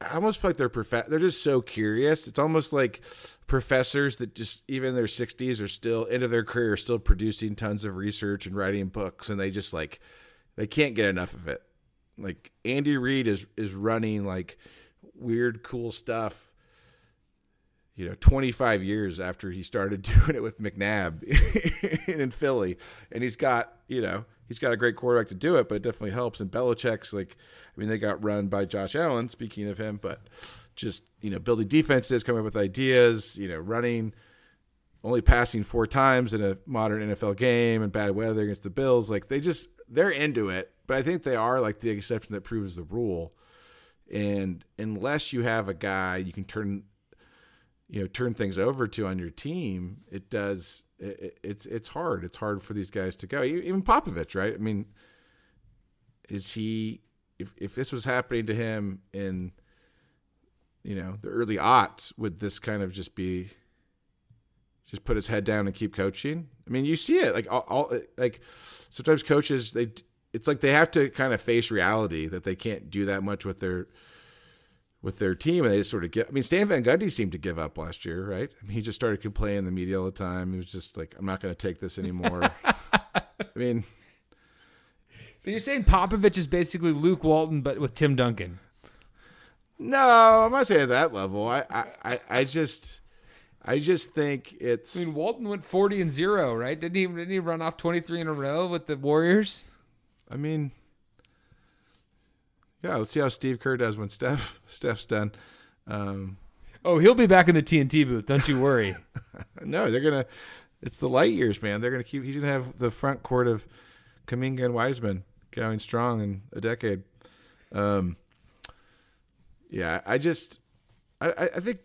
[0.00, 2.26] I almost feel like they're prof- They're just so curious.
[2.26, 3.00] It's almost like
[3.46, 7.54] professors that just even in their sixties are still into their career, are still producing
[7.54, 10.00] tons of research and writing books, and they just like
[10.56, 11.62] they can't get enough of it.
[12.18, 14.58] Like Andy Reid is is running like
[15.24, 16.52] weird, cool stuff.
[17.96, 21.22] You know, 25 years after he started doing it with McNabb
[22.08, 22.76] in Philly,
[23.12, 25.82] and he's got you know he's got a great quarterback to do it, but it
[25.82, 26.40] definitely helps.
[26.40, 27.36] And Belichick's like,
[27.74, 29.28] I mean, they got run by Josh Allen.
[29.28, 30.20] Speaking of him, but
[30.76, 34.12] just you know, building defenses, coming up with ideas, you know, running
[35.04, 39.10] only passing four times in a modern NFL game and bad weather against the Bills.
[39.10, 42.40] Like they just they're into it, but I think they are like the exception that
[42.40, 43.34] proves the rule.
[44.12, 46.84] And unless you have a guy you can turn,
[47.88, 50.82] you know, turn things over to on your team, it does.
[50.98, 52.24] It, it's it's hard.
[52.24, 53.42] It's hard for these guys to go.
[53.42, 54.54] Even Popovich, right?
[54.54, 54.86] I mean,
[56.28, 57.00] is he?
[57.38, 59.52] If if this was happening to him in,
[60.82, 63.50] you know, the early aughts, would this kind of just be
[64.86, 66.48] just put his head down and keep coaching.
[66.66, 68.40] I mean, you see it like all, all like
[68.90, 69.88] sometimes coaches they
[70.34, 73.44] it's like they have to kind of face reality that they can't do that much
[73.44, 73.86] with their
[75.00, 77.32] with their team and they just sort of get I mean Stan Van Gundy seemed
[77.32, 78.50] to give up last year, right?
[78.62, 80.50] I mean, he just started complaining in the media all the time.
[80.50, 82.50] He was just like I'm not going to take this anymore.
[82.64, 83.22] I
[83.54, 83.84] mean,
[85.38, 88.58] So you're saying Popovich is basically Luke Walton, but with Tim Duncan?
[89.78, 91.46] no, I'm not saying at that level.
[91.48, 93.00] I I I, I just
[93.62, 96.78] I just think it's I mean, Walton went 40 and zero, right?
[96.78, 97.06] Didn't he?
[97.06, 99.64] Didn't he run off 23 in a row with the Warriors?
[100.30, 100.70] I mean,
[102.82, 102.96] yeah.
[102.96, 105.32] Let's see how Steve Kerr does when Steph Steph's done.
[105.86, 106.38] Um,
[106.86, 108.26] Oh, he'll be back in the TNT booth.
[108.26, 108.94] Don't you worry.
[109.64, 110.26] no, they're gonna.
[110.82, 111.80] It's the light years, man.
[111.80, 112.24] They're gonna keep.
[112.24, 113.66] He's gonna have the front court of
[114.26, 117.02] Kuminga and Wiseman going strong in a decade.
[117.72, 118.16] Um,
[119.70, 120.60] yeah, I just,
[121.22, 121.78] I, I think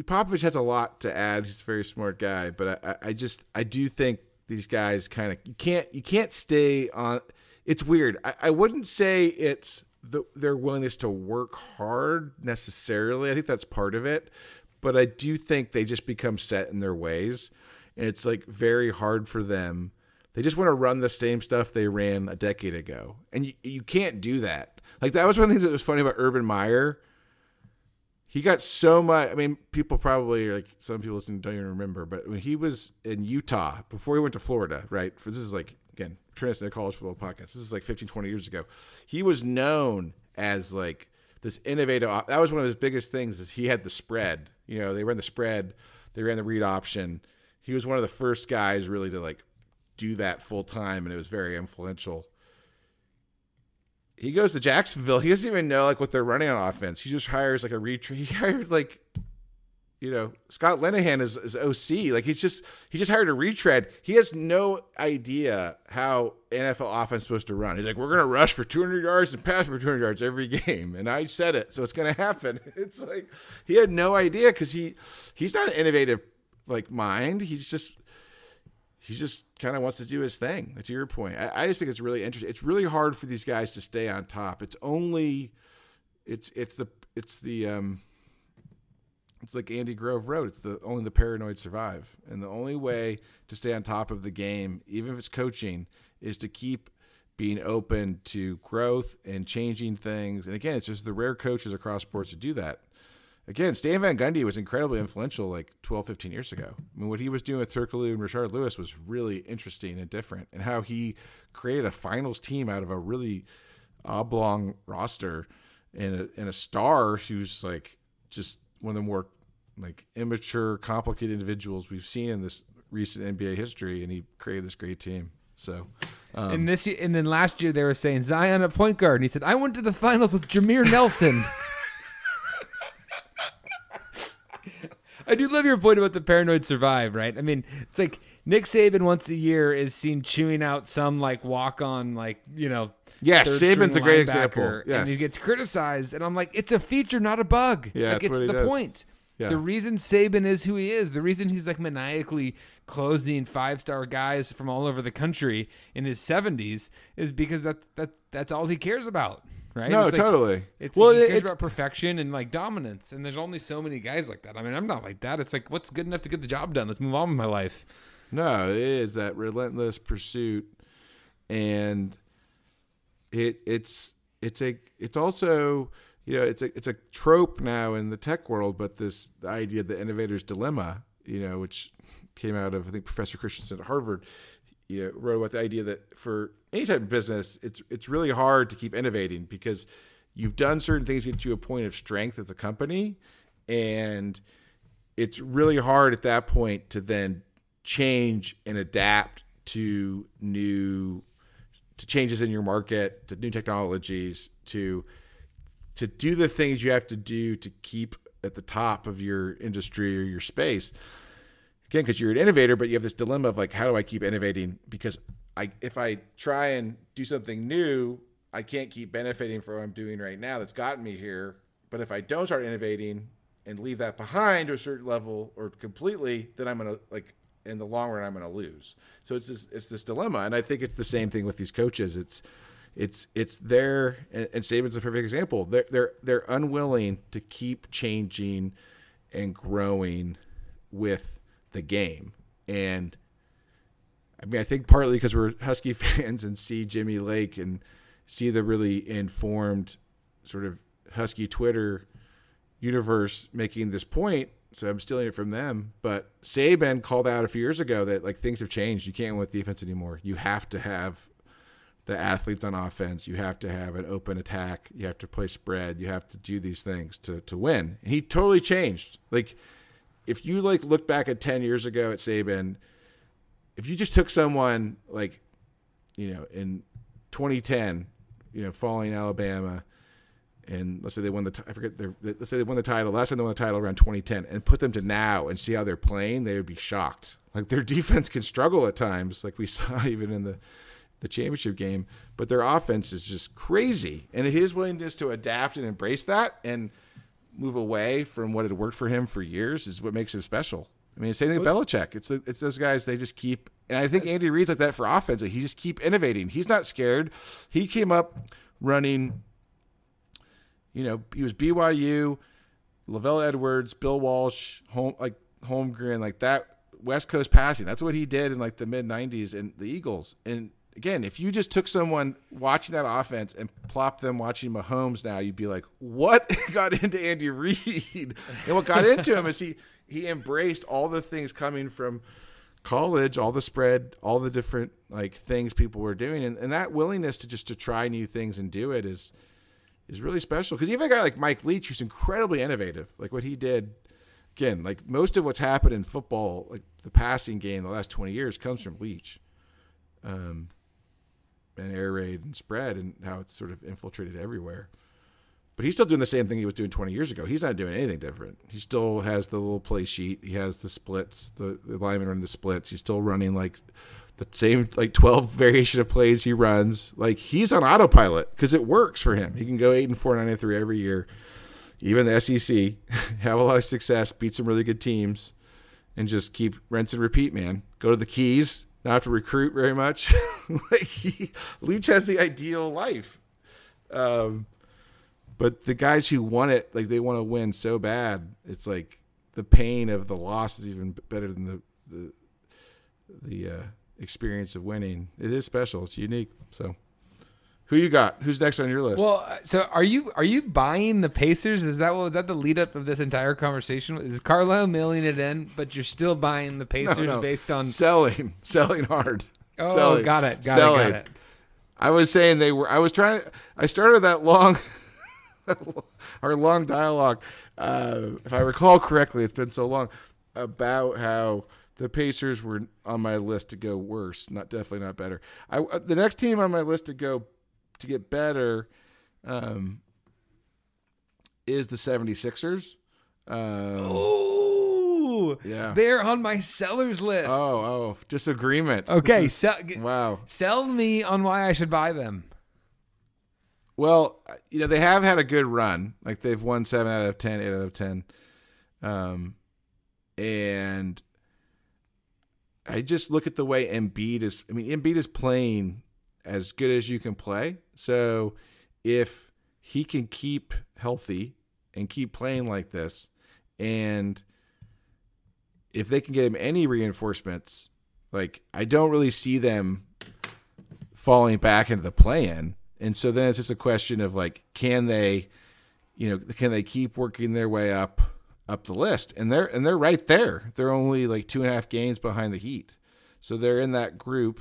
[0.00, 1.44] Popovich has a lot to add.
[1.46, 4.18] He's a very smart guy, but I, I- I just, I do think
[4.48, 7.20] these guys kind of you can't, you can't stay on.
[7.64, 8.18] It's weird.
[8.24, 13.30] I, I wouldn't say it's the, their willingness to work hard necessarily.
[13.30, 14.30] I think that's part of it,
[14.80, 17.50] but I do think they just become set in their ways,
[17.96, 19.92] and it's like very hard for them.
[20.32, 23.52] They just want to run the same stuff they ran a decade ago, and you,
[23.62, 24.80] you can't do that.
[25.02, 27.00] Like that was one of the things that was funny about Urban Meyer
[28.30, 29.28] he got so much.
[29.28, 32.92] I mean, people probably like some people listening don't even remember, but when he was
[33.04, 35.18] in Utah before he went to Florida, right?
[35.18, 37.52] For this is like again, the College Football Podcast.
[37.52, 38.64] This is like 15, 20 years ago.
[39.06, 41.08] He was known as like
[41.42, 42.08] this innovative.
[42.28, 43.40] That was one of his biggest things.
[43.40, 44.50] Is he had the spread.
[44.66, 45.74] You know, they ran the spread,
[46.14, 47.20] they ran the read option.
[47.60, 49.42] He was one of the first guys really to like
[49.96, 52.24] do that full time, and it was very influential
[54.20, 55.20] he goes to Jacksonville.
[55.20, 57.00] He doesn't even know like what they're running on offense.
[57.00, 58.18] He just hires like a retreat.
[58.18, 59.00] He hired like,
[60.00, 62.12] you know, Scott Linehan is, is OC.
[62.12, 63.88] Like he's just he just hired a retread.
[64.02, 67.76] He has no idea how NFL offense is supposed to run.
[67.76, 70.96] He's like, we're gonna rush for 200 yards and pass for 200 yards every game,
[70.96, 72.58] and I said it, so it's gonna happen.
[72.76, 73.30] It's like
[73.66, 74.94] he had no idea because he
[75.34, 76.20] he's not an innovative
[76.66, 77.42] like mind.
[77.42, 77.92] He's just
[78.98, 80.78] he just kind of wants to do his thing.
[80.82, 82.48] To your point, I, I just think it's really interesting.
[82.48, 84.62] It's really hard for these guys to stay on top.
[84.62, 85.52] It's only,
[86.24, 88.00] it's it's the it's the um,
[89.42, 90.48] it's like Andy Grove wrote.
[90.48, 93.18] It's the only the paranoid survive, and the only way
[93.48, 95.86] to stay on top of the game, even if it's coaching,
[96.20, 96.90] is to keep
[97.36, 100.46] being open to growth and changing things.
[100.46, 102.80] And again, it's just the rare coaches across sports to do that
[103.50, 106.74] again, Stan Van Gundy was incredibly influential like 12, 15 years ago.
[106.76, 110.08] I mean, what he was doing with Turkoglu and Rashard Lewis was really interesting and
[110.08, 111.16] different, and how he
[111.52, 113.44] created a finals team out of a really
[114.04, 115.46] oblong roster
[115.94, 117.98] and a, and a star who's like
[118.30, 119.26] just one of the more
[119.78, 124.74] like immature, complicated individuals we've seen in this recent NBA history, and he created this
[124.74, 125.30] great team.
[125.56, 125.86] So,
[126.34, 129.24] um, and this and then last year they were saying Zion at point guard, and
[129.24, 131.44] he said, "I went to the finals with Jameer Nelson."
[135.26, 137.36] I do love your point about the paranoid survive, right?
[137.38, 141.44] I mean, it's like Nick Saban once a year is seen chewing out some like
[141.44, 142.92] walk on, like you know.
[143.22, 144.82] Yes, Saban's a great example.
[144.86, 145.00] Yes.
[145.00, 147.90] and he gets criticized, and I'm like, it's a feature, not a bug.
[147.94, 148.68] Yeah, like that's it's the does.
[148.68, 149.04] point.
[149.38, 149.48] Yeah.
[149.48, 152.56] The reason Saban is who he is, the reason he's like maniacally
[152.86, 157.86] closing five star guys from all over the country in his 70s is because that's
[157.96, 159.42] that that's all he cares about,
[159.74, 159.90] right?
[159.90, 160.64] no, It's like- totally.
[160.78, 163.80] it's well, he it- cares it's about perfection and like dominance, and there's only so
[163.80, 164.58] many guys like that.
[164.58, 165.40] I mean, I'm not like that.
[165.40, 166.88] It's like what's good enough to get the job done.
[166.88, 167.86] Let's move on with my life.
[168.30, 170.66] No, it is that relentless pursuit,
[171.48, 172.14] and
[173.32, 175.90] it it's it's a it's also
[176.24, 179.80] you know it's a it's a trope now in the tech world, but this idea
[179.80, 181.92] of the innovator's dilemma, you know, which
[182.34, 184.24] came out of I think Professor Christensen at Harvard,
[184.88, 188.30] you know, wrote about the idea that for any type of business, it's it's really
[188.30, 189.86] hard to keep innovating because
[190.34, 193.18] you've done certain things to get to a point of strength as a company,
[193.68, 194.40] and
[195.16, 197.42] it's really hard at that point to then
[197.84, 201.22] change and adapt to new
[202.00, 205.04] to changes in your market to new technologies to
[205.96, 209.52] to do the things you have to do to keep at the top of your
[209.58, 210.92] industry or your space.
[211.88, 214.02] Again because you're an innovator but you have this dilemma of like how do i
[214.02, 214.78] keep innovating?
[214.88, 215.18] Because
[215.58, 218.18] i if i try and do something new
[218.54, 221.56] i can't keep benefiting from what i'm doing right now that's gotten me here.
[221.90, 223.28] But if i don't start innovating
[223.66, 227.34] and leave that behind to a certain level or completely then i'm gonna like
[227.66, 230.60] in the long run i'm gonna lose so it's this it's this dilemma and i
[230.60, 232.42] think it's the same thing with these coaches it's
[232.96, 235.64] it's it's their and, and Saban's a perfect example.
[235.64, 238.72] They're they're they're unwilling to keep changing
[239.32, 240.36] and growing
[240.90, 241.38] with
[241.72, 242.32] the game.
[242.66, 243.16] And
[244.42, 247.80] I mean, I think partly because we're Husky fans and see Jimmy Lake and
[248.26, 249.96] see the really informed
[250.44, 250.82] sort of
[251.12, 252.06] Husky Twitter
[252.80, 254.48] universe making this point.
[254.72, 255.92] So I'm stealing it from them.
[256.02, 259.06] But Saban called out a few years ago that like things have changed.
[259.06, 260.20] You can't win with defense anymore.
[260.22, 261.26] You have to have
[262.06, 263.26] the athletes on offense.
[263.26, 264.88] You have to have an open attack.
[264.94, 266.00] You have to play spread.
[266.00, 267.98] You have to do these things to to win.
[268.02, 269.18] And he totally changed.
[269.30, 269.56] Like
[270.26, 272.76] if you like look back at 10 years ago at Saban,
[273.76, 275.40] if you just took someone like
[276.16, 276.82] you know in
[277.32, 278.06] 2010,
[278.52, 279.84] you know, following Alabama
[280.70, 282.82] and let's say they won the t- I forget their let's say they won the
[282.82, 285.58] title last time they won the title around 2010 and put them to now and
[285.58, 287.36] see how they're playing, they would be shocked.
[287.54, 290.58] Like their defense can struggle at times, like we saw even in the
[291.20, 292.06] the championship game,
[292.38, 294.26] but their offense is just crazy.
[294.32, 296.90] And his willingness to adapt and embrace that and
[297.54, 300.88] move away from what had worked for him for years is what makes him special.
[301.16, 302.14] I mean, same thing with Belichick.
[302.14, 303.04] It's the, it's those guys.
[303.04, 305.42] They just keep, and I think Andy Reid's like that for offense.
[305.42, 306.48] He just keep innovating.
[306.48, 307.30] He's not scared.
[307.68, 308.48] He came up
[308.80, 309.42] running.
[310.92, 312.38] You know, he was BYU,
[313.08, 315.34] LaVell Edwards, Bill Walsh, home like
[315.64, 316.66] Holmgren, like that
[317.02, 317.86] West Coast passing.
[317.86, 320.36] That's what he did in like the mid '90s and the Eagles.
[320.44, 325.24] And again, if you just took someone watching that offense and plopped them watching Mahomes
[325.24, 328.34] now, you'd be like, what got into Andy Reid?
[328.66, 329.76] And what got into him is he
[330.06, 332.20] he embraced all the things coming from
[332.82, 336.92] college, all the spread, all the different like things people were doing, and, and that
[336.92, 339.32] willingness to just to try new things and do it is
[340.10, 340.76] is really special.
[340.76, 343.94] Because even a guy like Mike Leach, who's incredibly innovative, like what he did.
[344.56, 348.32] Again, like most of what's happened in football, like the passing game the last 20
[348.32, 349.38] years comes from Leach.
[350.24, 350.68] Um,
[351.76, 354.88] and air raid and spread and how it's sort of infiltrated everywhere.
[355.76, 357.46] But he's still doing the same thing he was doing 20 years ago.
[357.46, 358.58] He's not doing anything different.
[358.68, 360.40] He still has the little play sheet.
[360.44, 362.90] He has the splits, the, the lineman running the splits.
[362.90, 363.80] He's still running like
[364.40, 367.12] the same like 12 variation of plays he runs.
[367.16, 369.54] Like he's on autopilot because it works for him.
[369.54, 371.26] He can go eight and four, nine and three every year.
[372.00, 372.94] Even the SEC
[373.40, 375.52] have a lot of success, beat some really good teams,
[376.16, 377.52] and just keep rinse and repeat.
[377.52, 380.32] Man, go to the keys, not have to recruit very much.
[380.90, 383.38] like he, Leach has the ideal life.
[384.10, 384.66] Um,
[385.58, 389.18] but the guys who want it, like they want to win so bad, it's like
[389.52, 392.32] the pain of the loss is even better than the the
[393.42, 393.82] the uh,
[394.20, 395.28] experience of winning.
[395.40, 396.04] It is special.
[396.04, 396.50] It's unique.
[396.70, 396.94] So,
[397.86, 398.42] who you got?
[398.42, 399.20] Who's next on your list?
[399.22, 401.82] Well, uh, so are you are you buying the Pacers?
[401.82, 404.16] Is that what is that the lead up of this entire conversation?
[404.18, 407.40] Is Carlisle mailing it in, but you're still buying the No, Pacers no.
[407.40, 407.84] based on?
[407.84, 409.46] selling, selling hard.
[409.78, 411.08] Oh, selling, got it, got selling.
[411.08, 411.28] it, got it.
[411.98, 412.88] I was saying they were.
[412.88, 413.42] I was trying.
[413.76, 414.78] I started that long,
[416.42, 417.42] our long dialogue.
[417.76, 420.08] Uh, if I recall correctly, it's been so long
[420.54, 421.64] about how
[422.00, 425.40] the Pacers were on my list to go worse, not definitely not better.
[425.68, 427.44] I uh, the next team on my list to go
[427.98, 428.88] to get better
[429.44, 430.00] um,
[431.66, 432.94] is the 76ers.
[433.46, 433.58] Um,
[434.12, 435.92] Oh, yeah.
[435.94, 437.50] they're on my sellers list.
[437.50, 439.10] Oh, oh, disagreement.
[439.10, 439.44] okay.
[439.44, 440.40] Is- Sell, wow.
[440.46, 442.44] sell me on why I should buy them.
[443.96, 444.40] Well,
[444.70, 446.14] you know, they have had a good run.
[446.24, 448.24] Like they've won seven out of 10, 8 out of 10.
[449.02, 449.54] Um,
[450.38, 451.22] and
[452.90, 454.64] I just look at the way Embiid is.
[454.68, 456.02] I mean, Embiid is playing
[456.44, 457.78] as good as you can play.
[457.94, 458.54] So
[459.04, 461.54] if he can keep healthy
[461.94, 463.28] and keep playing like this,
[463.78, 464.42] and
[465.92, 467.90] if they can get him any reinforcements,
[468.32, 470.06] like I don't really see them
[471.14, 472.74] falling back into the play-in.
[473.00, 475.48] And so then it's just a question of like, can they,
[476.16, 478.20] you know, can they keep working their way up
[478.70, 479.32] up the list?
[479.36, 480.72] And they're and they're right there.
[480.76, 482.96] They're only like two and a half games behind the Heat,
[483.40, 484.60] so they're in that group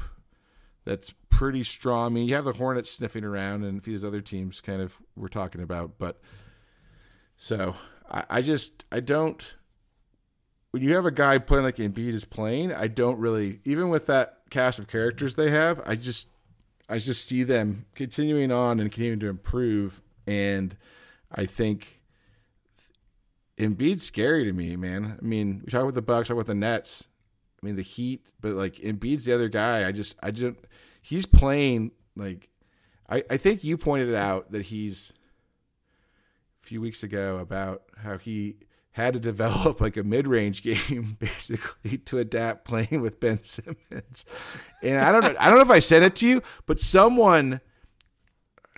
[0.86, 2.07] that's pretty strong.
[2.07, 4.97] I mean, you have the Hornets sniffing around, and a few other teams kind of
[5.16, 6.20] we're talking about, but
[7.38, 7.76] so
[8.10, 9.55] I, I just I don't.
[10.72, 14.07] When you have a guy playing like Embiid is playing, I don't really even with
[14.07, 16.30] that cast of characters they have, I just
[16.89, 20.76] I just see them continuing on and continuing to improve, and
[21.32, 21.99] I think
[23.60, 25.18] Embiid's scary to me, man.
[25.22, 27.07] I mean, we talk about the Bucks, talk about the Nets.
[27.62, 29.86] I mean, the Heat, but like Embiid's the other guy.
[29.86, 30.55] I just, I just,
[31.01, 32.49] he's playing like,
[33.10, 35.12] I, I think you pointed out that he's
[36.64, 38.55] a few weeks ago about how he
[38.91, 44.26] had to develop like a mid-range game basically to adapt playing with Ben Simmons.
[44.82, 47.60] And I don't know, I don't know if I said it to you, but someone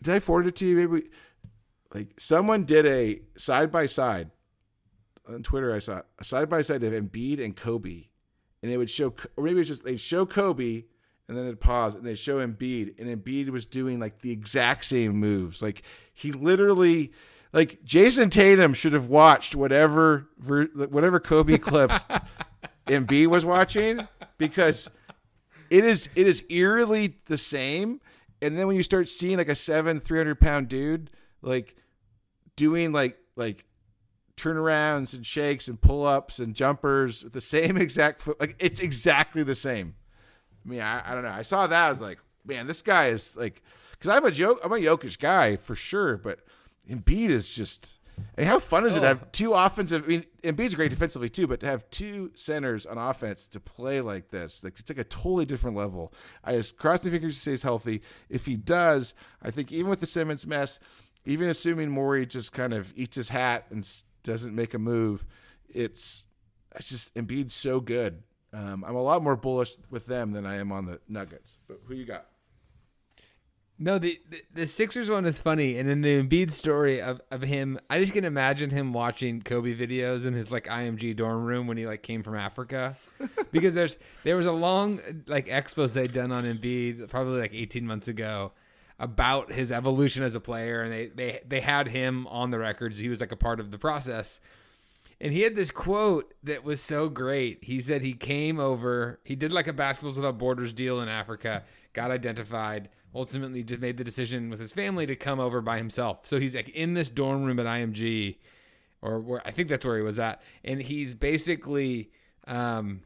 [0.01, 0.75] did I forward it to you?
[0.75, 1.09] Maybe
[1.93, 4.31] like someone did a side by side
[5.27, 5.73] on Twitter.
[5.73, 8.05] I saw a side by side of Embiid and Kobe,
[8.61, 10.83] and it would show, or maybe it's just they show Kobe
[11.27, 14.83] and then it pause and they show Embiid, and Embiid was doing like the exact
[14.85, 15.61] same moves.
[15.61, 17.11] Like he literally,
[17.53, 22.03] like Jayson Tatum should have watched whatever ver- whatever Kobe clips
[22.87, 24.07] Embiid was watching
[24.37, 24.89] because
[25.69, 28.01] it is it is eerily the same.
[28.41, 31.11] And then when you start seeing like a seven, three hundred pound dude
[31.41, 31.75] like
[32.55, 33.65] doing like like
[34.41, 39.43] turnarounds and shakes and pull ups and jumpers the same exact foot, like it's exactly
[39.43, 39.95] the same.
[40.65, 41.29] I mean, I, I don't know.
[41.29, 41.87] I saw that.
[41.87, 43.61] I was like, man, this guy is like,
[43.91, 46.39] because I'm a joke, I'm a Jokic guy for sure, but
[46.89, 47.97] Embiid is just.
[48.37, 49.07] And how fun is it to oh.
[49.07, 50.03] have two offensive?
[50.03, 53.99] I mean, Embiid's great defensively too, but to have two centers on offense to play
[53.99, 56.13] like this, like it's like a totally different level.
[56.43, 58.03] I just cross my fingers he stays healthy.
[58.29, 60.79] If he does, I think even with the Simmons mess,
[61.25, 63.83] even assuming Morey just kind of eats his hat and
[64.23, 65.25] doesn't make a move,
[65.69, 66.25] it's
[66.75, 68.23] it's just Embiid's so good.
[68.53, 71.57] Um, I'm a lot more bullish with them than I am on the Nuggets.
[71.67, 72.27] But who you got?
[73.79, 77.41] No, the, the the Sixers one is funny, and in the Embiid story of, of
[77.41, 81.65] him, I just can imagine him watching Kobe videos in his like IMG dorm room
[81.65, 82.95] when he like came from Africa,
[83.51, 88.07] because there's there was a long like expose done on Embiid probably like 18 months
[88.07, 88.51] ago
[89.01, 92.99] about his evolution as a player, and they they they had him on the records.
[92.99, 94.39] He was like a part of the process,
[95.19, 97.63] and he had this quote that was so great.
[97.63, 101.63] He said he came over, he did like a Basketballs Without Borders deal in Africa,
[101.93, 106.27] got identified, ultimately just made the decision with his family to come over by himself.
[106.27, 108.37] So he's like in this dorm room at IMG,
[109.01, 112.11] or where I think that's where he was at, and he's basically
[112.45, 113.01] um,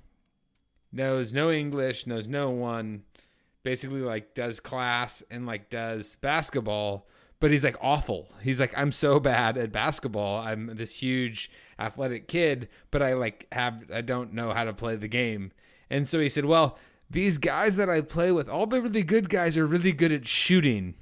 [0.91, 3.03] knows no English, knows no one,
[3.65, 7.05] basically like does class and like does basketball
[7.39, 8.29] but he's like awful.
[8.41, 10.39] He's like, I'm so bad at basketball.
[10.39, 14.95] I'm this huge athletic kid, but I like have I don't know how to play
[14.95, 15.51] the game.
[15.89, 19.29] And so he said, Well, these guys that I play with, all the really good
[19.29, 20.95] guys are really good at shooting.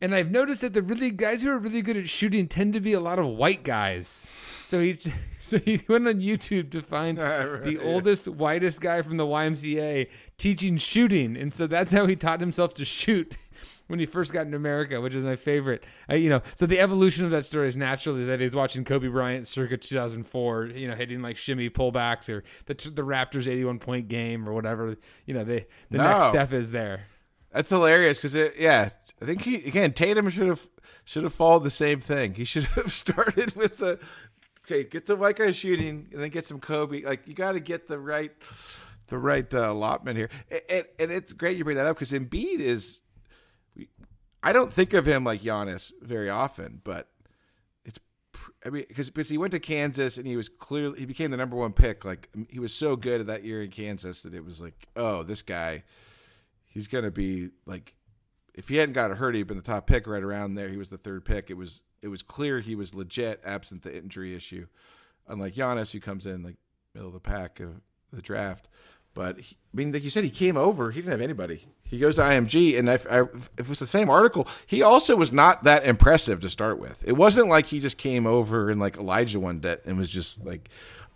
[0.00, 2.80] And I've noticed that the really guys who are really good at shooting tend to
[2.80, 4.26] be a lot of white guys.
[4.64, 9.26] So he's so he went on YouTube to find the oldest, whitest guy from the
[9.26, 10.08] YMCA
[10.38, 13.36] teaching shooting, and so that's how he taught himself to shoot
[13.86, 15.84] when he first got into America, which is my favorite.
[16.10, 19.46] You know, so the evolution of that story is naturally that he's watching Kobe Bryant
[19.46, 24.48] circa 2004, you know, hitting like shimmy pullbacks or the the Raptors 81 point game
[24.48, 24.96] or whatever.
[25.26, 27.06] You know, the the next step is there.
[27.52, 28.90] That's hilarious because it, yeah,
[29.22, 30.68] I think he again Tatum should have
[31.04, 32.34] should have followed the same thing.
[32.34, 33.98] He should have started with the
[34.64, 37.02] okay, get the white guy shooting and then get some Kobe.
[37.02, 38.32] Like you got to get the right
[39.08, 40.30] the right uh, allotment here,
[40.68, 43.00] and, and, it's great you bring that up because Embiid is.
[44.42, 47.08] I don't think of him like Giannis very often, but
[47.84, 47.98] it's.
[48.64, 51.36] I mean, because because he went to Kansas and he was clearly he became the
[51.36, 52.04] number one pick.
[52.04, 55.42] Like he was so good that year in Kansas that it was like, oh, this
[55.42, 55.84] guy,
[56.68, 57.94] he's gonna be like,
[58.54, 60.68] if he hadn't got hurt, he'd been the top pick right around there.
[60.68, 61.50] He was the third pick.
[61.50, 64.66] It was it was clear he was legit, absent the injury issue.
[65.28, 66.56] Unlike Giannis, who comes in like
[66.94, 67.80] middle of the pack of
[68.12, 68.68] the draft.
[69.16, 70.90] But he, I mean, like you said, he came over.
[70.90, 71.66] He didn't have anybody.
[71.84, 75.32] He goes to IMG, and if, if it was the same article, he also was
[75.32, 77.02] not that impressive to start with.
[77.08, 80.68] It wasn't like he just came over and like Olajuwon day and was just like,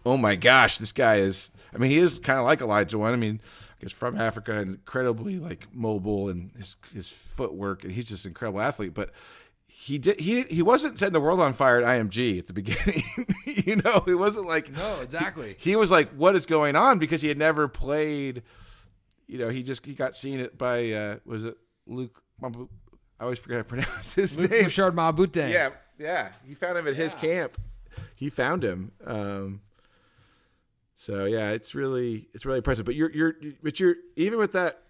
[0.06, 1.50] oh my gosh, this guy is.
[1.74, 3.12] I mean, he is kind of like Olajuwon.
[3.12, 7.92] I mean, I guess from Africa, and incredibly like mobile and his his footwork, and
[7.92, 8.94] he's just an incredible athlete.
[8.94, 9.10] But
[9.80, 13.02] he did he he wasn't setting the world on fire at IMG at the beginning.
[13.46, 15.56] you know, he wasn't like no, exactly.
[15.58, 18.42] He, he, was like, "What is going on?" Because he had never played.
[19.26, 21.56] You know, he just he got seen it by uh was it
[21.86, 22.22] Luke?
[22.42, 22.50] I
[23.22, 24.64] always forget how to pronounce his Luke name.
[24.64, 25.36] Richard Mbah a Moute.
[25.50, 26.32] Yeah, yeah.
[26.46, 27.20] He found him at his Yeah.
[27.20, 27.58] camp.
[28.14, 28.92] He found him.
[29.06, 29.62] Um,
[30.94, 32.84] so yeah, it's really it's really impressive.
[32.84, 34.82] But you're you're but you're even with that.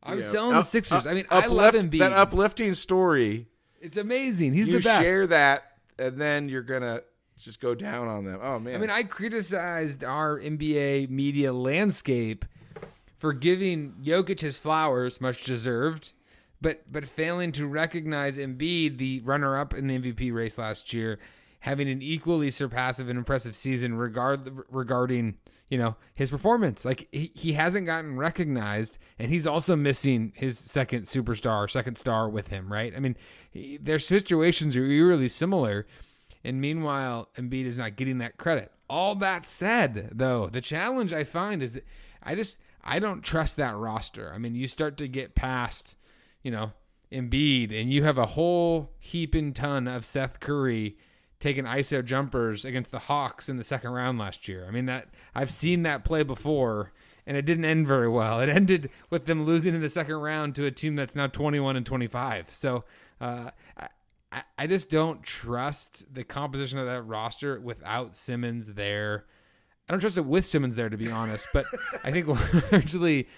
[0.00, 1.06] I you was know, selling the Sixers.
[1.06, 1.98] up- I mean, I love uplift- Embiid.
[1.98, 3.48] That uplifting story
[3.80, 4.52] it's amazing.
[4.52, 5.02] He's you the best.
[5.02, 7.02] share that, and then you're gonna
[7.38, 8.40] just go down on them.
[8.42, 8.74] Oh man!
[8.74, 12.44] I mean, I criticized our NBA media landscape
[13.16, 16.12] for giving Jokic his flowers, much deserved,
[16.60, 21.18] but but failing to recognize Embiid, the runner-up in the MVP race last year,
[21.60, 25.36] having an equally surpassive and impressive season regard regarding
[25.68, 26.84] you know his performance.
[26.84, 32.28] Like he, he hasn't gotten recognized, and he's also missing his second superstar, second star
[32.28, 32.72] with him.
[32.72, 32.94] Right?
[32.96, 33.16] I mean,
[33.50, 35.86] he, their situations are eerily similar.
[36.44, 38.70] And meanwhile, Embiid is not getting that credit.
[38.88, 41.84] All that said, though, the challenge I find is that
[42.22, 44.32] I just I don't trust that roster.
[44.32, 45.96] I mean, you start to get past,
[46.42, 46.72] you know,
[47.12, 50.96] Embiid, and you have a whole heaping ton of Seth Curry
[51.40, 54.66] taking ISO jumpers against the Hawks in the second round last year.
[54.66, 56.92] I mean that I've seen that play before.
[57.26, 58.40] And it didn't end very well.
[58.40, 61.76] It ended with them losing in the second round to a team that's now 21
[61.76, 62.50] and 25.
[62.50, 62.84] So
[63.20, 63.50] uh,
[64.32, 69.26] I, I, just don't trust the composition of that roster without Simmons there.
[69.88, 71.48] I don't trust it with Simmons there, to be honest.
[71.52, 71.66] But
[72.04, 72.26] I think
[72.72, 73.28] largely,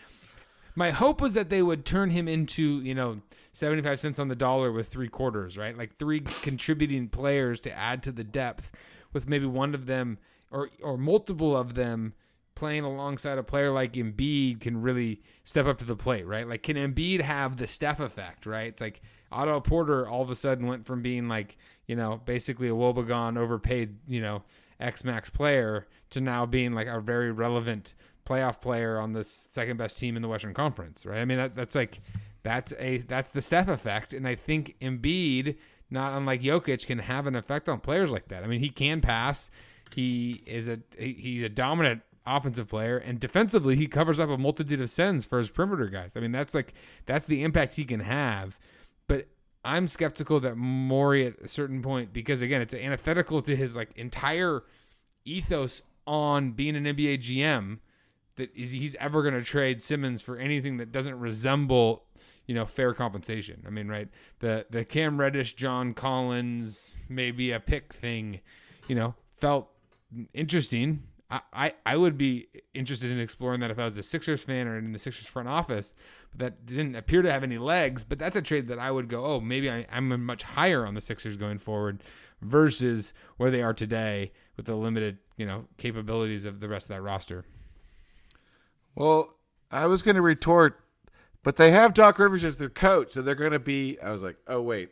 [0.74, 3.20] my hope was that they would turn him into, you know,
[3.52, 5.76] 75 cents on the dollar with three quarters, right?
[5.76, 8.70] Like three contributing players to add to the depth,
[9.12, 10.18] with maybe one of them
[10.50, 12.14] or or multiple of them
[12.54, 16.46] playing alongside a player like Embiid can really step up to the plate, right?
[16.46, 18.68] Like, can Embiid have the Steph effect, right?
[18.68, 19.00] It's like
[19.32, 21.56] Otto Porter all of a sudden went from being like,
[21.86, 24.42] you know, basically a woebegone, overpaid, you know,
[24.78, 27.94] X Max player to now being like a very relevant
[28.30, 31.18] playoff player on the second best team in the Western Conference, right?
[31.20, 32.00] I mean, that, that's like,
[32.42, 35.56] that's a that's the Steph effect, and I think Embiid,
[35.90, 38.44] not unlike Jokic, can have an effect on players like that.
[38.44, 39.50] I mean, he can pass.
[39.94, 44.38] He is a he- he's a dominant offensive player, and defensively, he covers up a
[44.38, 46.12] multitude of sins for his perimeter guys.
[46.16, 46.72] I mean, that's like
[47.06, 48.58] that's the impact he can have.
[49.06, 49.26] But
[49.64, 53.90] I'm skeptical that Morey at a certain point, because again, it's antithetical to his like
[53.96, 54.62] entire
[55.26, 57.78] ethos on being an NBA GM,
[58.36, 62.04] that is he's ever going to trade Simmons for anything that doesn't resemble,
[62.46, 63.62] you know, fair compensation.
[63.66, 64.08] I mean, right?
[64.40, 68.40] The the Cam Reddish, John Collins, maybe a pick thing,
[68.88, 69.70] you know, felt
[70.32, 71.02] interesting.
[71.52, 74.76] I, I, would be interested in exploring that if I was a Sixers fan or
[74.78, 75.94] in the Sixers front office,
[76.32, 78.04] but that didn't appear to have any legs.
[78.04, 80.94] But that's a trade that I would go, oh, maybe I, I'm much higher on
[80.94, 82.02] the Sixers going forward
[82.42, 86.96] versus where they are today with the limited, you know, capabilities of the rest of
[86.96, 87.44] that roster.
[88.94, 89.34] Well,
[89.70, 90.80] I was going to retort,
[91.42, 93.98] but they have Doc Rivers as their coach, so they're going to be.
[94.00, 94.90] I was like, oh wait,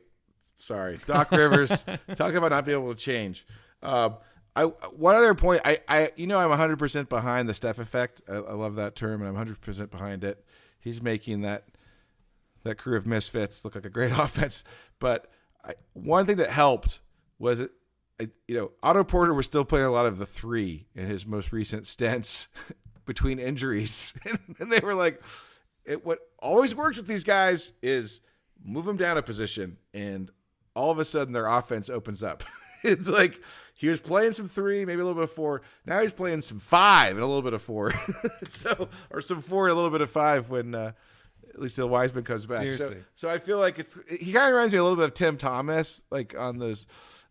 [0.57, 1.85] sorry, Doc Rivers.
[2.17, 3.47] talk about not being able to change.
[3.83, 4.17] Um,
[4.55, 5.63] I one other point.
[5.65, 8.23] I, I you know I'm 100 percent behind the Steph effect.
[8.29, 10.45] I, I love that term, and I'm 100 percent behind it.
[10.81, 11.65] He's making that
[12.65, 14.65] that crew of misfits look like a great offense.
[14.99, 15.31] But
[15.65, 17.01] I, one thing that helped
[17.39, 17.73] was it.
[18.21, 21.25] I, you know, Otto Porter was still playing a lot of the three in his
[21.25, 22.49] most recent stints
[23.09, 24.17] between injuries,
[24.61, 25.21] and they were like,
[25.85, 28.21] "It what always works with these guys is
[28.65, 30.31] move them down a position, and
[30.77, 32.45] all of a sudden their offense opens up."
[32.85, 33.41] it's like
[33.75, 35.63] he was playing some three, maybe a little bit of four.
[35.85, 37.93] Now he's playing some five and a little bit of four,
[38.49, 40.77] so or some four and a little bit of five when.
[40.77, 40.93] Uh,
[41.55, 42.73] at least till Wiseman comes back.
[42.75, 45.15] So, so I feel like it's he kind of reminds me a little bit of
[45.15, 46.87] Tim Thomas, like on those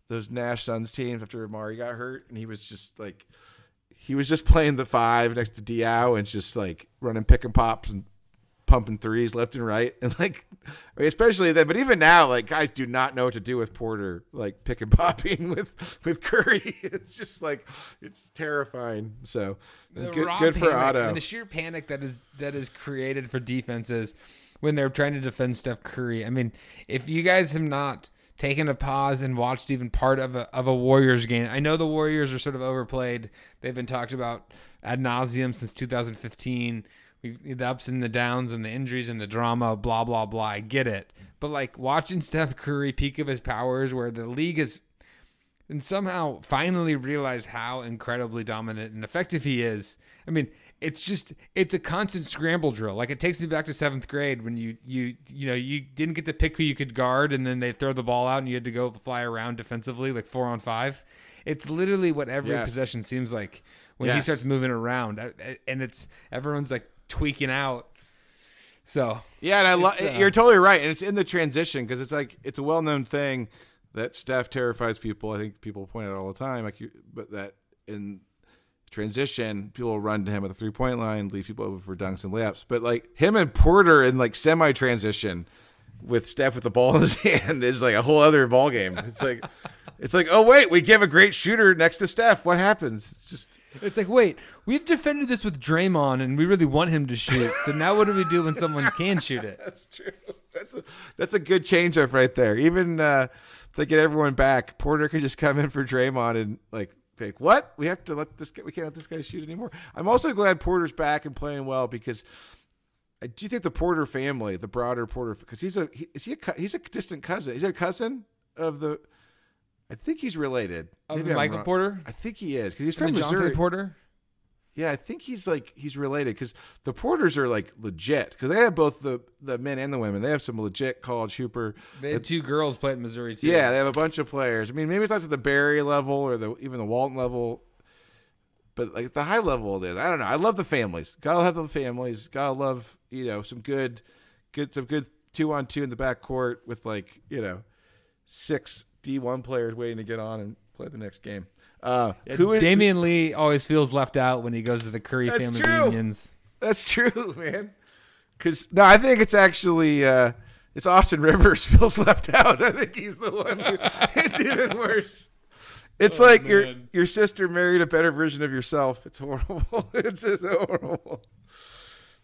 [0.08, 3.26] those Nash Suns teams after Amar'e got hurt, and he was just like
[4.00, 7.52] he was just playing the five next to Diaw and just like running pick and
[7.52, 8.04] pops and
[8.64, 11.66] pumping threes left and right, and like, I mean, especially then.
[11.66, 14.80] But even now, like guys do not know what to do with Porter, like pick
[14.80, 16.76] and popping with with Curry.
[16.82, 17.66] It's just like
[18.00, 19.14] it's terrifying.
[19.24, 19.56] So
[19.94, 21.08] The good, good for panic Otto.
[21.08, 24.14] and the sheer panic that is that is created for defenses
[24.60, 26.24] when they're trying to defend Steph Curry.
[26.24, 26.52] I mean,
[26.88, 30.66] if you guys have not taken a pause and watched even part of a of
[30.66, 33.30] a Warriors game, I know the Warriors are sort of overplayed.
[33.60, 36.86] They've been talked about ad nauseum since 2015.
[37.22, 40.44] We've the ups and the downs and the injuries and the drama, blah blah blah.
[40.44, 44.58] I get it, but like watching Steph Curry peak of his powers, where the league
[44.58, 44.80] is
[45.68, 49.98] and somehow finally realize how incredibly dominant and effective he is.
[50.26, 50.48] I mean,
[50.80, 52.94] it's just it's a constant scramble drill.
[52.94, 56.14] Like it takes me back to seventh grade when you you you know you didn't
[56.14, 58.48] get to pick who you could guard, and then they throw the ball out and
[58.48, 61.04] you had to go fly around defensively like four on five.
[61.44, 62.64] It's literally what every Yes.
[62.66, 63.62] possession seems like
[63.96, 65.18] when he starts moving around,
[65.66, 67.88] and it's everyone's like tweaking out.
[68.84, 70.00] So Yeah, and I love.
[70.00, 73.04] Uh, you're totally right, and it's in the transition because it's like it's a well-known
[73.04, 73.48] thing
[73.94, 75.30] that Steph terrifies people.
[75.32, 77.54] I think people point out all the time, like you, but that
[77.86, 78.20] in
[78.90, 82.24] transition, people will run to him at the three-point line, leave people over for dunks
[82.24, 82.64] and layups.
[82.68, 85.46] But like him and Porter in like semi-transition
[86.02, 88.98] with Steph with the ball in his hand is like a whole other ball game.
[88.98, 89.44] It's like.
[90.00, 92.44] It's like, oh wait, we give a great shooter next to Steph.
[92.44, 93.10] What happens?
[93.10, 97.06] It's just It's like, wait, we've defended this with Draymond, and we really want him
[97.08, 97.50] to shoot.
[97.64, 99.58] So now, what do we do when someone can shoot it?
[99.64, 100.12] That's true.
[100.54, 100.84] That's a
[101.16, 102.56] that's a good change up right there.
[102.56, 106.58] Even uh, if they get everyone back, Porter could just come in for Draymond and
[106.72, 106.90] like,
[107.20, 107.72] like what?
[107.76, 108.62] We have to let this guy.
[108.64, 109.70] We can't let this guy shoot anymore.
[109.94, 112.24] I'm also glad Porter's back and playing well because.
[113.20, 116.24] I do you think the Porter family, the broader Porter, because he's a he, is
[116.24, 117.54] he a he's a distant cousin?
[117.54, 118.24] He's a cousin
[118.56, 119.00] of the.
[119.90, 120.88] I think he's related.
[121.08, 121.64] Of Michael.
[121.64, 123.50] Porter I think he is because he's and from Missouri.
[123.50, 123.96] Porter.
[124.78, 126.54] Yeah, I think he's like he's related because
[126.84, 130.22] the Porters are like legit because they have both the the men and the women.
[130.22, 131.74] They have some legit college hooper.
[132.00, 133.48] They had two girls play at Missouri too.
[133.48, 134.70] Yeah, they have a bunch of players.
[134.70, 137.64] I mean, maybe it's not to the Barry level or the even the Walton level,
[138.76, 139.96] but like the high level it is.
[139.96, 140.26] I don't know.
[140.26, 141.16] I love the families.
[141.20, 142.28] Gotta have the families.
[142.28, 144.00] Gotta love you know some good,
[144.52, 147.64] good some good two on two in the back court with like you know
[148.26, 151.48] six D one players waiting to get on and play the next game.
[151.82, 155.28] Uh, who is Damion Lee always feels left out when he goes to the Curry
[155.28, 155.82] family true.
[155.84, 156.34] reunions.
[156.60, 157.70] That's true, man.
[158.36, 160.32] Because no, I think it's actually uh,
[160.74, 162.62] it's Austin Rivers feels left out.
[162.62, 163.60] I think he's the one.
[163.60, 163.78] Who,
[164.20, 165.30] it's even worse.
[165.98, 166.88] It's like your man.
[166.92, 169.06] your sister married a better version of yourself.
[169.06, 169.90] It's horrible.
[169.94, 171.22] it's just horrible.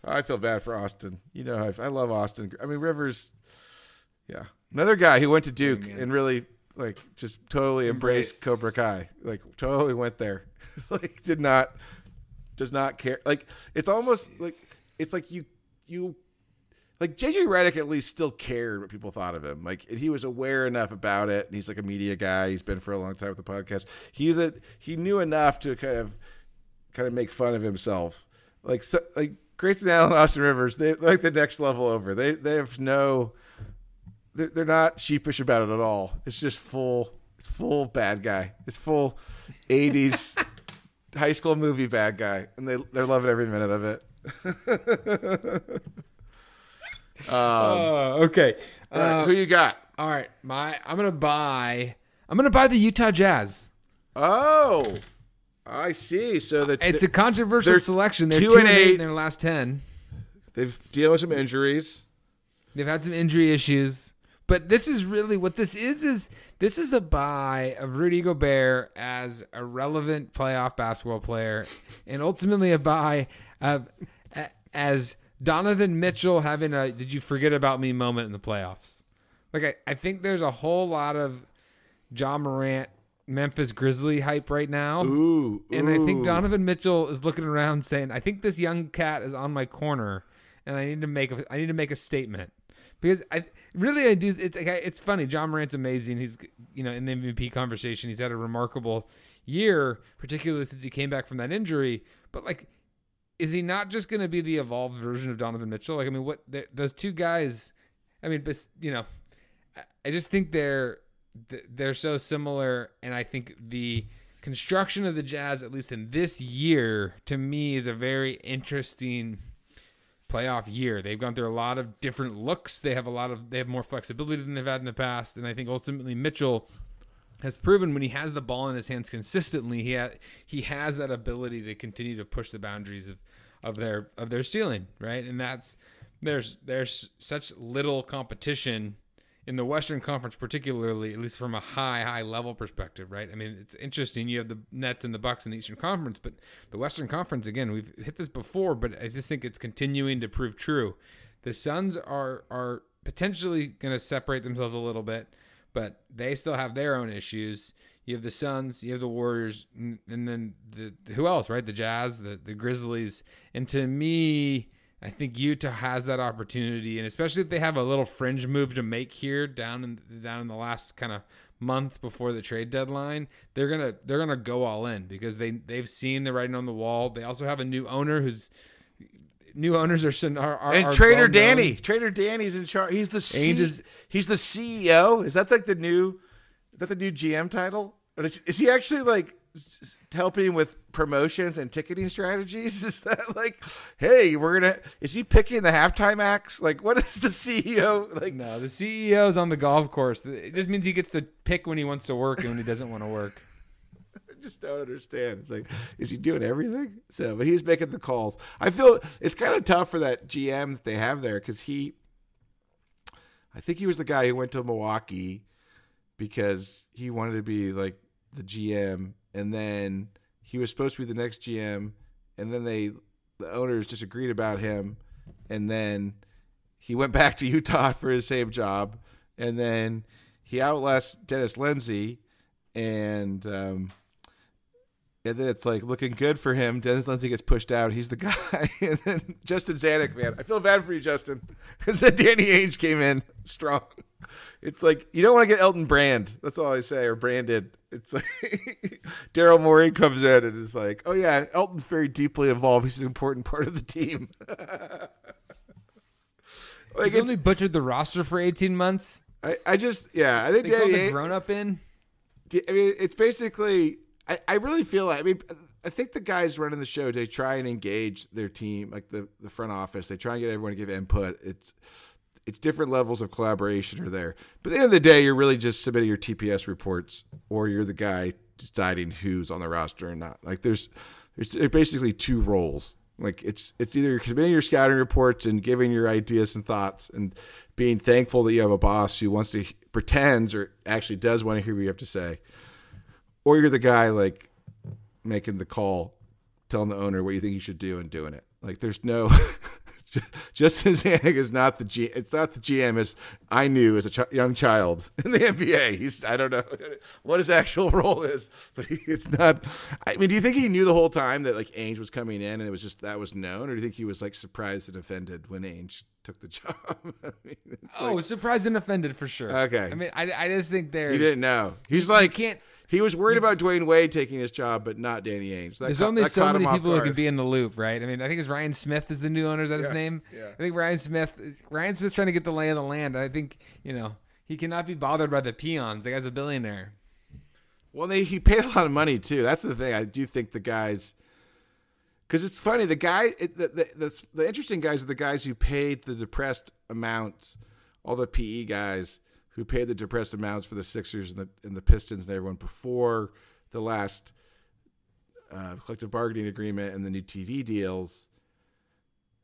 [0.05, 1.19] I feel bad for Austin.
[1.33, 2.53] You know, I, I love Austin.
[2.63, 3.33] I mean, Rivers.
[4.29, 6.47] Yeah, another guy who went to Duke and really
[6.77, 8.45] like just totally embraced Embrace.
[8.45, 9.09] Cobra Kai.
[9.23, 10.45] Like totally went there.
[10.91, 11.73] like did not
[12.57, 13.21] does not care.
[13.25, 14.55] Like it's almost like
[14.99, 15.45] it's like you
[15.87, 16.17] you
[17.01, 19.65] like JJ Redick at least still cared what people thought of him.
[19.65, 22.51] Like and he was aware enough about it, and he's like a media guy.
[22.51, 23.85] He's been for a long time with the podcast.
[24.13, 26.17] He was a he knew enough to kind of
[26.93, 28.27] kind of make fun of himself.
[28.63, 32.15] Like so, like Grayson Allen, Austin Rivers, they like the next level over.
[32.15, 33.33] They they have no.
[34.35, 36.13] They're, they're not sheepish about it at all.
[36.27, 37.09] It's just full.
[37.39, 38.53] It's full bad guy.
[38.67, 39.19] It's full,
[39.69, 40.43] '80s
[41.17, 44.03] high school movie bad guy, and they they're loving every minute of it.
[47.29, 48.55] um, Oh, okay.
[48.91, 49.77] all right, Uh, who you got?
[49.99, 51.95] all right, my I'm gonna buy.
[52.29, 53.71] I'm gonna buy the Utah Jazz.
[54.17, 54.95] Oh,
[55.67, 56.41] I see.
[56.41, 58.29] So that It's a controversial selection.
[58.29, 58.93] They're two two, and and eight eight.
[58.93, 59.83] in their last ten.
[60.55, 62.05] they've dealt with some injuries.
[62.75, 64.14] They've had some injury issues,
[64.47, 66.05] but this is really what this is.
[66.05, 71.67] Is this is a buy of Rudy Gobert as a relevant playoff basketball player,
[72.07, 73.27] and ultimately a buy
[73.61, 73.89] of
[74.73, 79.03] as Donovan Mitchell having a "Did you forget about me?" moment in the playoffs.
[79.53, 81.47] Like I, I think there's a whole lot of
[82.15, 82.89] Ja Morant,
[83.27, 85.05] Memphis Grizzly hype right now.
[85.05, 86.25] Ooh, And I think.
[86.25, 90.25] Donovan Mitchell is looking around saying, "I think this young cat is on my corner,
[90.67, 92.53] and I need to make a I need to make a statement."
[93.01, 94.35] Because I really I do.
[94.39, 95.25] It's it's funny.
[95.25, 96.19] Ja Morant's amazing.
[96.19, 96.39] He's
[96.75, 98.09] you know in the MVP conversation.
[98.09, 99.09] He's had a remarkable
[99.45, 102.05] year, particularly since he came back from that injury.
[102.33, 102.69] But like,
[103.39, 105.97] is he not just going to be the evolved version of Donovan Mitchell?
[105.97, 107.73] Like, I mean, what th- those two guys?
[108.23, 109.05] I mean, but you know,
[110.05, 110.99] I just think they're
[111.69, 114.07] they're so similar, and I think the
[114.41, 119.39] construction of the Jazz, at least in this year, to me is a very interesting
[120.35, 121.01] playoff year.
[121.01, 122.81] They've gone through a lot of different looks.
[122.81, 125.37] They have a lot of they have more flexibility than they've had in the past,
[125.37, 126.69] and I think ultimately Mitchell
[127.43, 130.11] has proven when he has the ball in his hands consistently, he ha-
[130.47, 133.19] he has that ability to continue to push the boundaries of,
[133.63, 135.25] of their of their ceiling, right?
[135.25, 135.77] And that's
[136.23, 138.97] there's there's such little competition
[139.47, 143.29] in the Western Conference, particularly, at least from a high high level perspective, right?
[143.31, 144.29] I mean, it's interesting.
[144.29, 146.35] You have the Nets and the Bucks in the Eastern Conference, but
[146.71, 150.29] the Western Conference again, we've hit this before, but I just think it's continuing to
[150.29, 150.97] prove true.
[151.43, 155.29] The Suns are are potentially going to separate themselves a little bit,
[155.75, 157.73] but they still have their own issues.
[158.07, 161.65] You have the Suns, you have the Warriors, and then the who else, right?
[161.65, 163.23] The Jazz, the the Grizzlies,
[163.53, 164.71] and to me
[165.05, 168.75] I think Utah has that opportunity, and especially if they have a little fringe move
[168.75, 171.23] to make here down in down in the last kind of
[171.61, 175.89] month before the trade deadline, they're gonna they're gonna go all in because they they've
[175.89, 177.11] seen the writing on the wall.
[177.11, 178.49] They also have a new owner who's
[179.55, 181.73] new owners are are, are and Trader Danny.
[181.73, 181.77] known.
[181.83, 182.93] Trader Danny's in charge.
[182.93, 185.25] He's the C- is- he's the CEO.
[185.25, 186.19] Is that like the new?
[186.73, 187.95] Is that the new GM title?
[188.17, 189.35] Or is, is he actually like
[190.13, 192.83] helping with promotions and ticketing strategies?
[192.85, 193.63] Is that like,
[193.97, 194.79] hey, we're gonna?
[195.01, 196.61] Is he picking the halftime acts?
[196.61, 198.35] Like, what is the CEO like?
[198.35, 200.25] No, the CEO's on the golf course.
[200.25, 202.65] It just means he gets to pick when he wants to work and when he
[202.65, 203.41] doesn't want to work.
[204.17, 205.41] I just don't understand.
[205.41, 205.67] It's like,
[205.99, 207.01] is he doing everything?
[207.11, 208.39] So, but he's making the calls.
[208.61, 211.95] I feel it's kind of tough for that GM that they have there because he,
[213.55, 215.45] I think he was the guy who went to Milwaukee
[216.19, 217.99] because he wanted to be like
[218.33, 220.09] the GM, and then
[220.41, 221.93] he was supposed to be the next GM,
[222.39, 222.93] and then they,
[223.39, 224.97] the owners disagreed about him,
[225.51, 226.15] and then
[226.79, 228.97] he went back to Utah for his same job,
[229.37, 230.05] and then
[230.43, 232.21] he outlasts Dennis Lindsay,
[232.75, 233.91] and um,
[235.25, 236.81] and then it's like looking good for him.
[236.81, 237.93] Dennis Lindsay gets pushed out.
[237.93, 238.69] He's the guy.
[238.81, 241.41] and then Justin Zanik, man, I feel bad for you, Justin,
[241.79, 243.83] because then Danny Ainge came in strong.
[244.63, 246.33] It's like you don't want to get Elton Brand.
[246.43, 247.71] That's all I say, or branded.
[247.95, 248.25] It's like
[249.33, 252.85] Daryl Morey comes in and is like, "Oh yeah, Elton's very deeply involved.
[252.85, 254.29] He's an important part of the team."
[256.97, 259.23] like He's only butchered the roster for 18 months.
[259.43, 261.81] I, I just yeah, I think They Danny the grown up in.
[262.53, 263.99] I mean, it's basically.
[264.27, 265.21] I, I really feel like.
[265.21, 265.41] I mean,
[265.85, 269.29] I think the guys running the show they try and engage their team, like the
[269.41, 270.09] the front office.
[270.09, 271.39] They try and get everyone to give input.
[271.43, 271.75] It's
[272.47, 274.35] it's different levels of collaboration are there.
[274.63, 277.69] But at the end of the day, you're really just submitting your TPS reports, or
[277.69, 280.39] you're the guy deciding who's on the roster and not.
[280.43, 280.89] Like there's
[281.37, 282.97] there's basically two roles.
[283.19, 287.11] Like it's it's either you're submitting your scouting reports and giving your ideas and thoughts
[287.11, 287.35] and
[287.77, 291.59] being thankful that you have a boss who wants to pretends or actually does want
[291.59, 292.41] to hear what you have to say,
[293.45, 294.51] or you're the guy like
[295.23, 296.15] making the call,
[296.69, 298.45] telling the owner what you think you should do and doing it.
[298.63, 299.31] Like there's no
[300.55, 302.05] Justin Zanik is not the G.
[302.05, 303.17] It's not the GM as
[303.51, 305.97] I knew as a ch- young child in the NBA.
[305.99, 306.63] He's I don't know
[307.23, 309.65] what his actual role is, but he, it's not.
[310.07, 312.41] I mean, do you think he knew the whole time that like Ainge was coming
[312.43, 314.35] in and it was just that was known, or do you think he was like
[314.35, 316.75] surprised and offended when Ainge took the job?
[317.25, 319.57] I mean, it's Oh, like, surprised and offended for sure.
[319.57, 319.91] Okay.
[319.91, 321.75] I mean, I, I just think there's he didn't know.
[321.89, 322.61] He's like can't.
[322.89, 325.79] He was worried about Dwyane Wade taking his job, but not Danny Ainge.
[325.79, 328.03] That There's ca- only so many people who can be in the loop, right?
[328.03, 329.63] I mean, I think it's Ryan Smith is the new owner.
[329.63, 330.23] Is that his name?
[330.35, 330.49] yeah.
[330.49, 331.41] I think Ryan Smith.
[331.41, 333.17] Is, Ryan Smith's trying to get the lay of the land.
[333.17, 334.17] I think you know
[334.47, 336.05] he cannot be bothered by the peons.
[336.05, 336.93] The guy's a billionaire.
[337.93, 339.43] Well, they, he paid a lot of money too.
[339.43, 339.95] That's the thing.
[339.95, 341.15] I do think the guys,
[342.27, 342.85] because it's funny.
[342.85, 346.15] The guy, it, the, the, the the interesting guys are the guys who paid the
[346.15, 347.57] depressed amounts.
[348.05, 349.21] All the PE guys
[349.55, 352.57] who paid the depressed amounts for the Sixers and the and the Pistons and everyone
[352.57, 353.33] before
[353.71, 354.33] the last
[355.53, 358.29] uh, collective bargaining agreement and the new TV deals.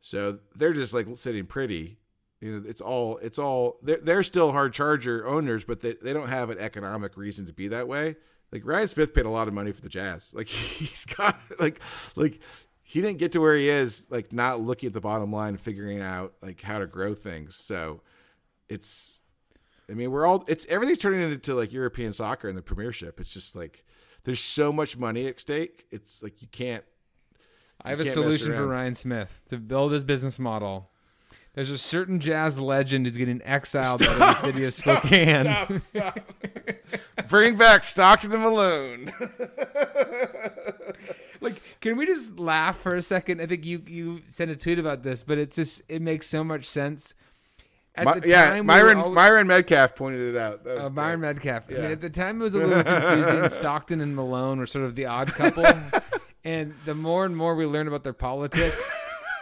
[0.00, 1.98] So they're just like sitting pretty.
[2.40, 6.12] You know, it's all it's all they're, they're still hard charger owners, but they, they
[6.12, 8.16] don't have an economic reason to be that way.
[8.50, 10.32] Like Ryan Smith paid a lot of money for the Jazz.
[10.34, 11.80] Like he's got like
[12.16, 12.40] like
[12.82, 16.00] he didn't get to where he is like not looking at the bottom line, figuring
[16.00, 17.54] out like how to grow things.
[17.54, 18.00] So
[18.68, 19.19] it's
[19.90, 23.20] I mean, we're all it's everything's turning into like European soccer and the Premiership.
[23.20, 23.84] It's just like
[24.24, 25.86] there's so much money at stake.
[25.90, 26.84] It's like you can't
[27.82, 28.66] I have a can't mess solution for.
[28.66, 30.90] Ryan Smith to build his business model.
[31.54, 35.44] There's a certain jazz legend who's getting exiled out of the city of Spokane.
[35.44, 36.18] Stop, stop.
[37.28, 39.12] Bring back Stockton and Malone.
[41.42, 43.40] Like, can we just laugh for a second?
[43.40, 46.44] I think you you sent a tweet about this, but it just it makes so
[46.44, 47.14] much sense.
[47.96, 50.64] At My- the yeah, time, we Myron always- Myron Metcalf pointed it out.
[50.64, 51.34] That was uh, Myron great.
[51.36, 51.64] Metcalf.
[51.70, 53.48] I mean, at the time, it was a little confusing.
[53.60, 55.66] Stockton and Malone were sort of the odd couple,
[56.44, 58.78] and the more and more we learned about their politics,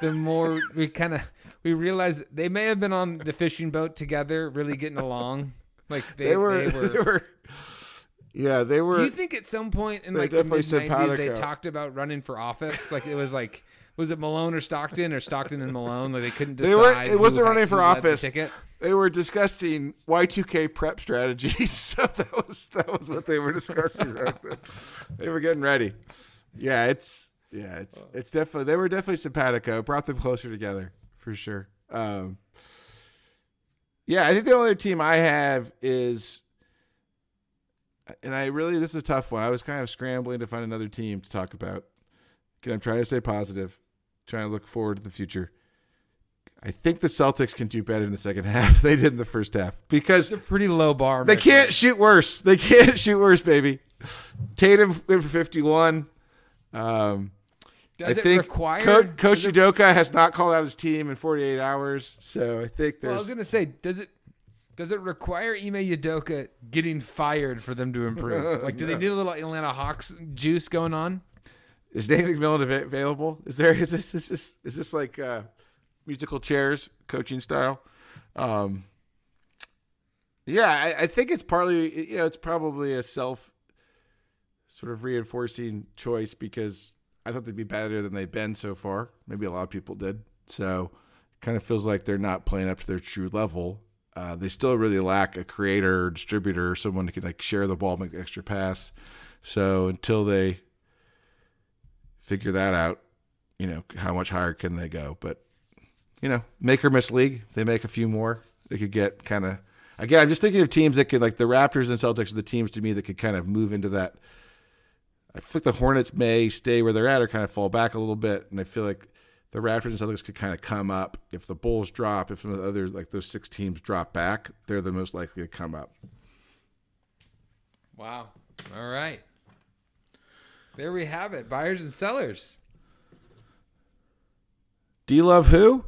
[0.01, 1.31] the more we kind of
[1.63, 5.53] we realized they may have been on the fishing boat together, really getting along.
[5.91, 6.89] Like they, They were, they were.
[6.89, 7.25] they were,
[8.33, 8.97] yeah, they were.
[8.99, 12.23] Do you think at some point in like the mid nineties they talked about running
[12.23, 12.91] for office?
[12.93, 13.63] Like it was like
[13.99, 16.13] was it Malone or Stockton or Stockton and Malone?
[16.13, 16.71] Like they couldn't decide.
[16.71, 18.21] They weren't- it wasn't had- running for led the office.
[18.23, 18.51] ticket.
[18.81, 21.71] They were discussing Y2K prep strategies.
[21.99, 24.17] So that was that was what they were discussing.
[25.19, 25.93] They were getting ready.
[26.57, 29.83] Yeah, it's yeah, it's it's definitely they were definitely simpatico.
[29.83, 31.69] Brought them closer together for sure.
[31.91, 32.39] Um,
[34.07, 36.43] yeah, I think the only other team I have is,
[38.23, 39.43] and I really this is a tough one.
[39.43, 41.85] I was kind of scrambling to find another team to talk about.
[42.67, 43.79] I'm trying to stay positive,
[44.29, 45.51] trying to look forward to the future.
[46.63, 49.19] I think the Celtics can do better in the second half than they did in
[49.19, 51.25] the first half because It's a pretty low bar.
[51.25, 52.41] they can't shoot worse.
[52.41, 53.81] They can't shoot worse, baby.
[54.57, 56.07] Tatum went for 51.
[56.73, 57.31] Um,
[57.97, 58.81] Does I it think require?
[58.81, 62.97] Co- Coach Udoka has not called out his team in 48 hours, so I think
[63.03, 64.11] well, I was gonna say, does it?
[64.77, 68.63] Does it require Ime Udoka getting fired for them to improve?
[68.63, 71.23] Like, do they need a little Atlanta Hawks juice going on?
[71.99, 73.41] Is Nate McMillan available?
[73.45, 73.75] Is there?
[73.75, 74.15] Is this?
[74.15, 74.57] Is this?
[74.63, 75.43] Is this like uh,
[76.07, 77.83] musical chairs coaching style?
[78.37, 78.85] Um,
[80.47, 82.11] yeah, I, I think it's partly.
[82.13, 83.53] You know, it's probably a self
[84.69, 86.97] sort of reinforcing choice because
[87.27, 89.11] I thought they'd be better than they've been so far.
[89.27, 90.23] Maybe a lot of people did.
[90.47, 90.93] So,
[91.35, 93.81] it kind of feels like they're not playing up to their true level.
[94.15, 97.75] Uh, they still really lack a creator, or distributor, someone who can like share the
[97.77, 98.93] ball, make the extra pass.
[99.43, 100.61] So until they
[102.29, 103.01] figure that out,
[103.59, 105.17] you know, how much higher can they go?
[105.19, 105.43] But
[106.21, 107.45] you know, make or miss league.
[107.49, 109.59] If they make a few more, they could get kind of.
[109.99, 112.43] Again, I'm just thinking of teams that could like the Raptors and Celtics are the
[112.43, 114.15] teams to me that could kind of move into that.
[115.35, 117.95] I feel like the Hornets may stay where they're at or kind of fall back
[117.95, 119.09] a little bit, and I feel like
[119.51, 122.31] the Raptors and Celtics could kind of come up if the Bulls drop.
[122.31, 125.43] If some of the other like those six teams drop back, they're the most likely
[125.43, 125.93] to come up.
[127.97, 128.29] Wow.
[128.77, 129.21] All right.
[130.79, 131.49] There we have it.
[131.49, 132.57] Buyers and sellers.
[135.07, 135.85] D Love who?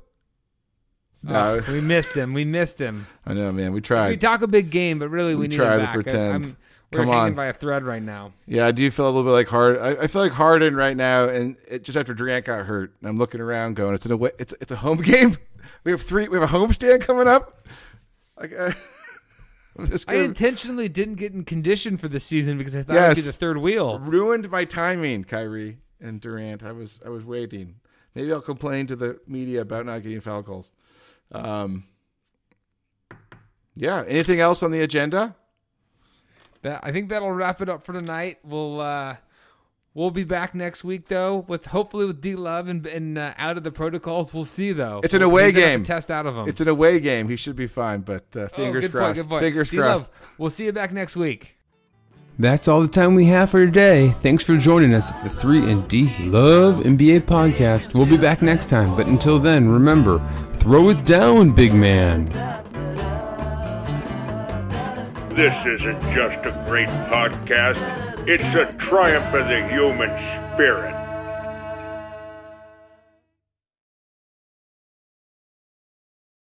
[1.28, 2.32] Oh, No, we missed him.
[2.32, 3.06] We missed him.
[3.24, 3.72] I know, man.
[3.72, 4.08] We tried.
[4.10, 5.94] We talk a big game, but really we, We need tried him to back.
[5.94, 6.44] pretend.
[6.44, 6.56] I'm,
[6.90, 7.34] we're Come hanging on.
[7.34, 8.32] by a thread right now.
[8.48, 9.78] Yeah, I do feel a little bit like hard.
[9.78, 13.08] I, I feel like Harden right now, and it, just after Durant got hurt, and
[13.08, 15.36] I'm looking around, going, "It's an away, it's it's a home game.
[15.84, 16.26] We have three.
[16.26, 17.64] We have a homestand coming up.
[18.36, 18.99] Like, uh, I'm just
[20.08, 23.26] I intentionally didn't get in condition for this season because I thought I'd be Yes.
[23.26, 23.98] the third wheel.
[24.00, 26.62] ruined my timing, Kyrie and Durant.
[26.62, 27.76] I was I was waiting.
[28.14, 30.70] Maybe I'll complain to the media about not getting foul calls.
[31.32, 31.84] Um,
[33.74, 34.04] yeah.
[34.06, 35.36] Anything else on the agenda?
[36.62, 38.38] That I think that'll wrap it up for tonight.
[38.44, 39.16] We'll uh
[39.94, 43.56] we'll be back next week though with hopefully with D Love and, and uh, out
[43.56, 44.32] of the protocols.
[44.34, 45.00] We'll see though.
[45.02, 45.84] It's an away he's gonna have to game.
[45.84, 46.48] Test out of him.
[46.48, 47.28] It's an away game.
[47.28, 49.20] He should be fine, but uh, Oh, fingers good point, crossed.
[49.20, 49.42] good point.
[49.42, 50.10] Fingers D-Love, crossed.
[50.38, 51.56] We'll see you back next week.
[52.38, 54.14] That's all the time we have for today.
[54.20, 57.92] Thanks for joining us at the 3 and D Love NBA podcast.
[57.92, 60.22] We'll be back next time, but until then, remember,
[60.58, 62.24] throw it down, big man.
[65.34, 67.78] This isn't just a great podcast,
[68.26, 70.10] it's a triumph of the human
[70.54, 71.09] spirit.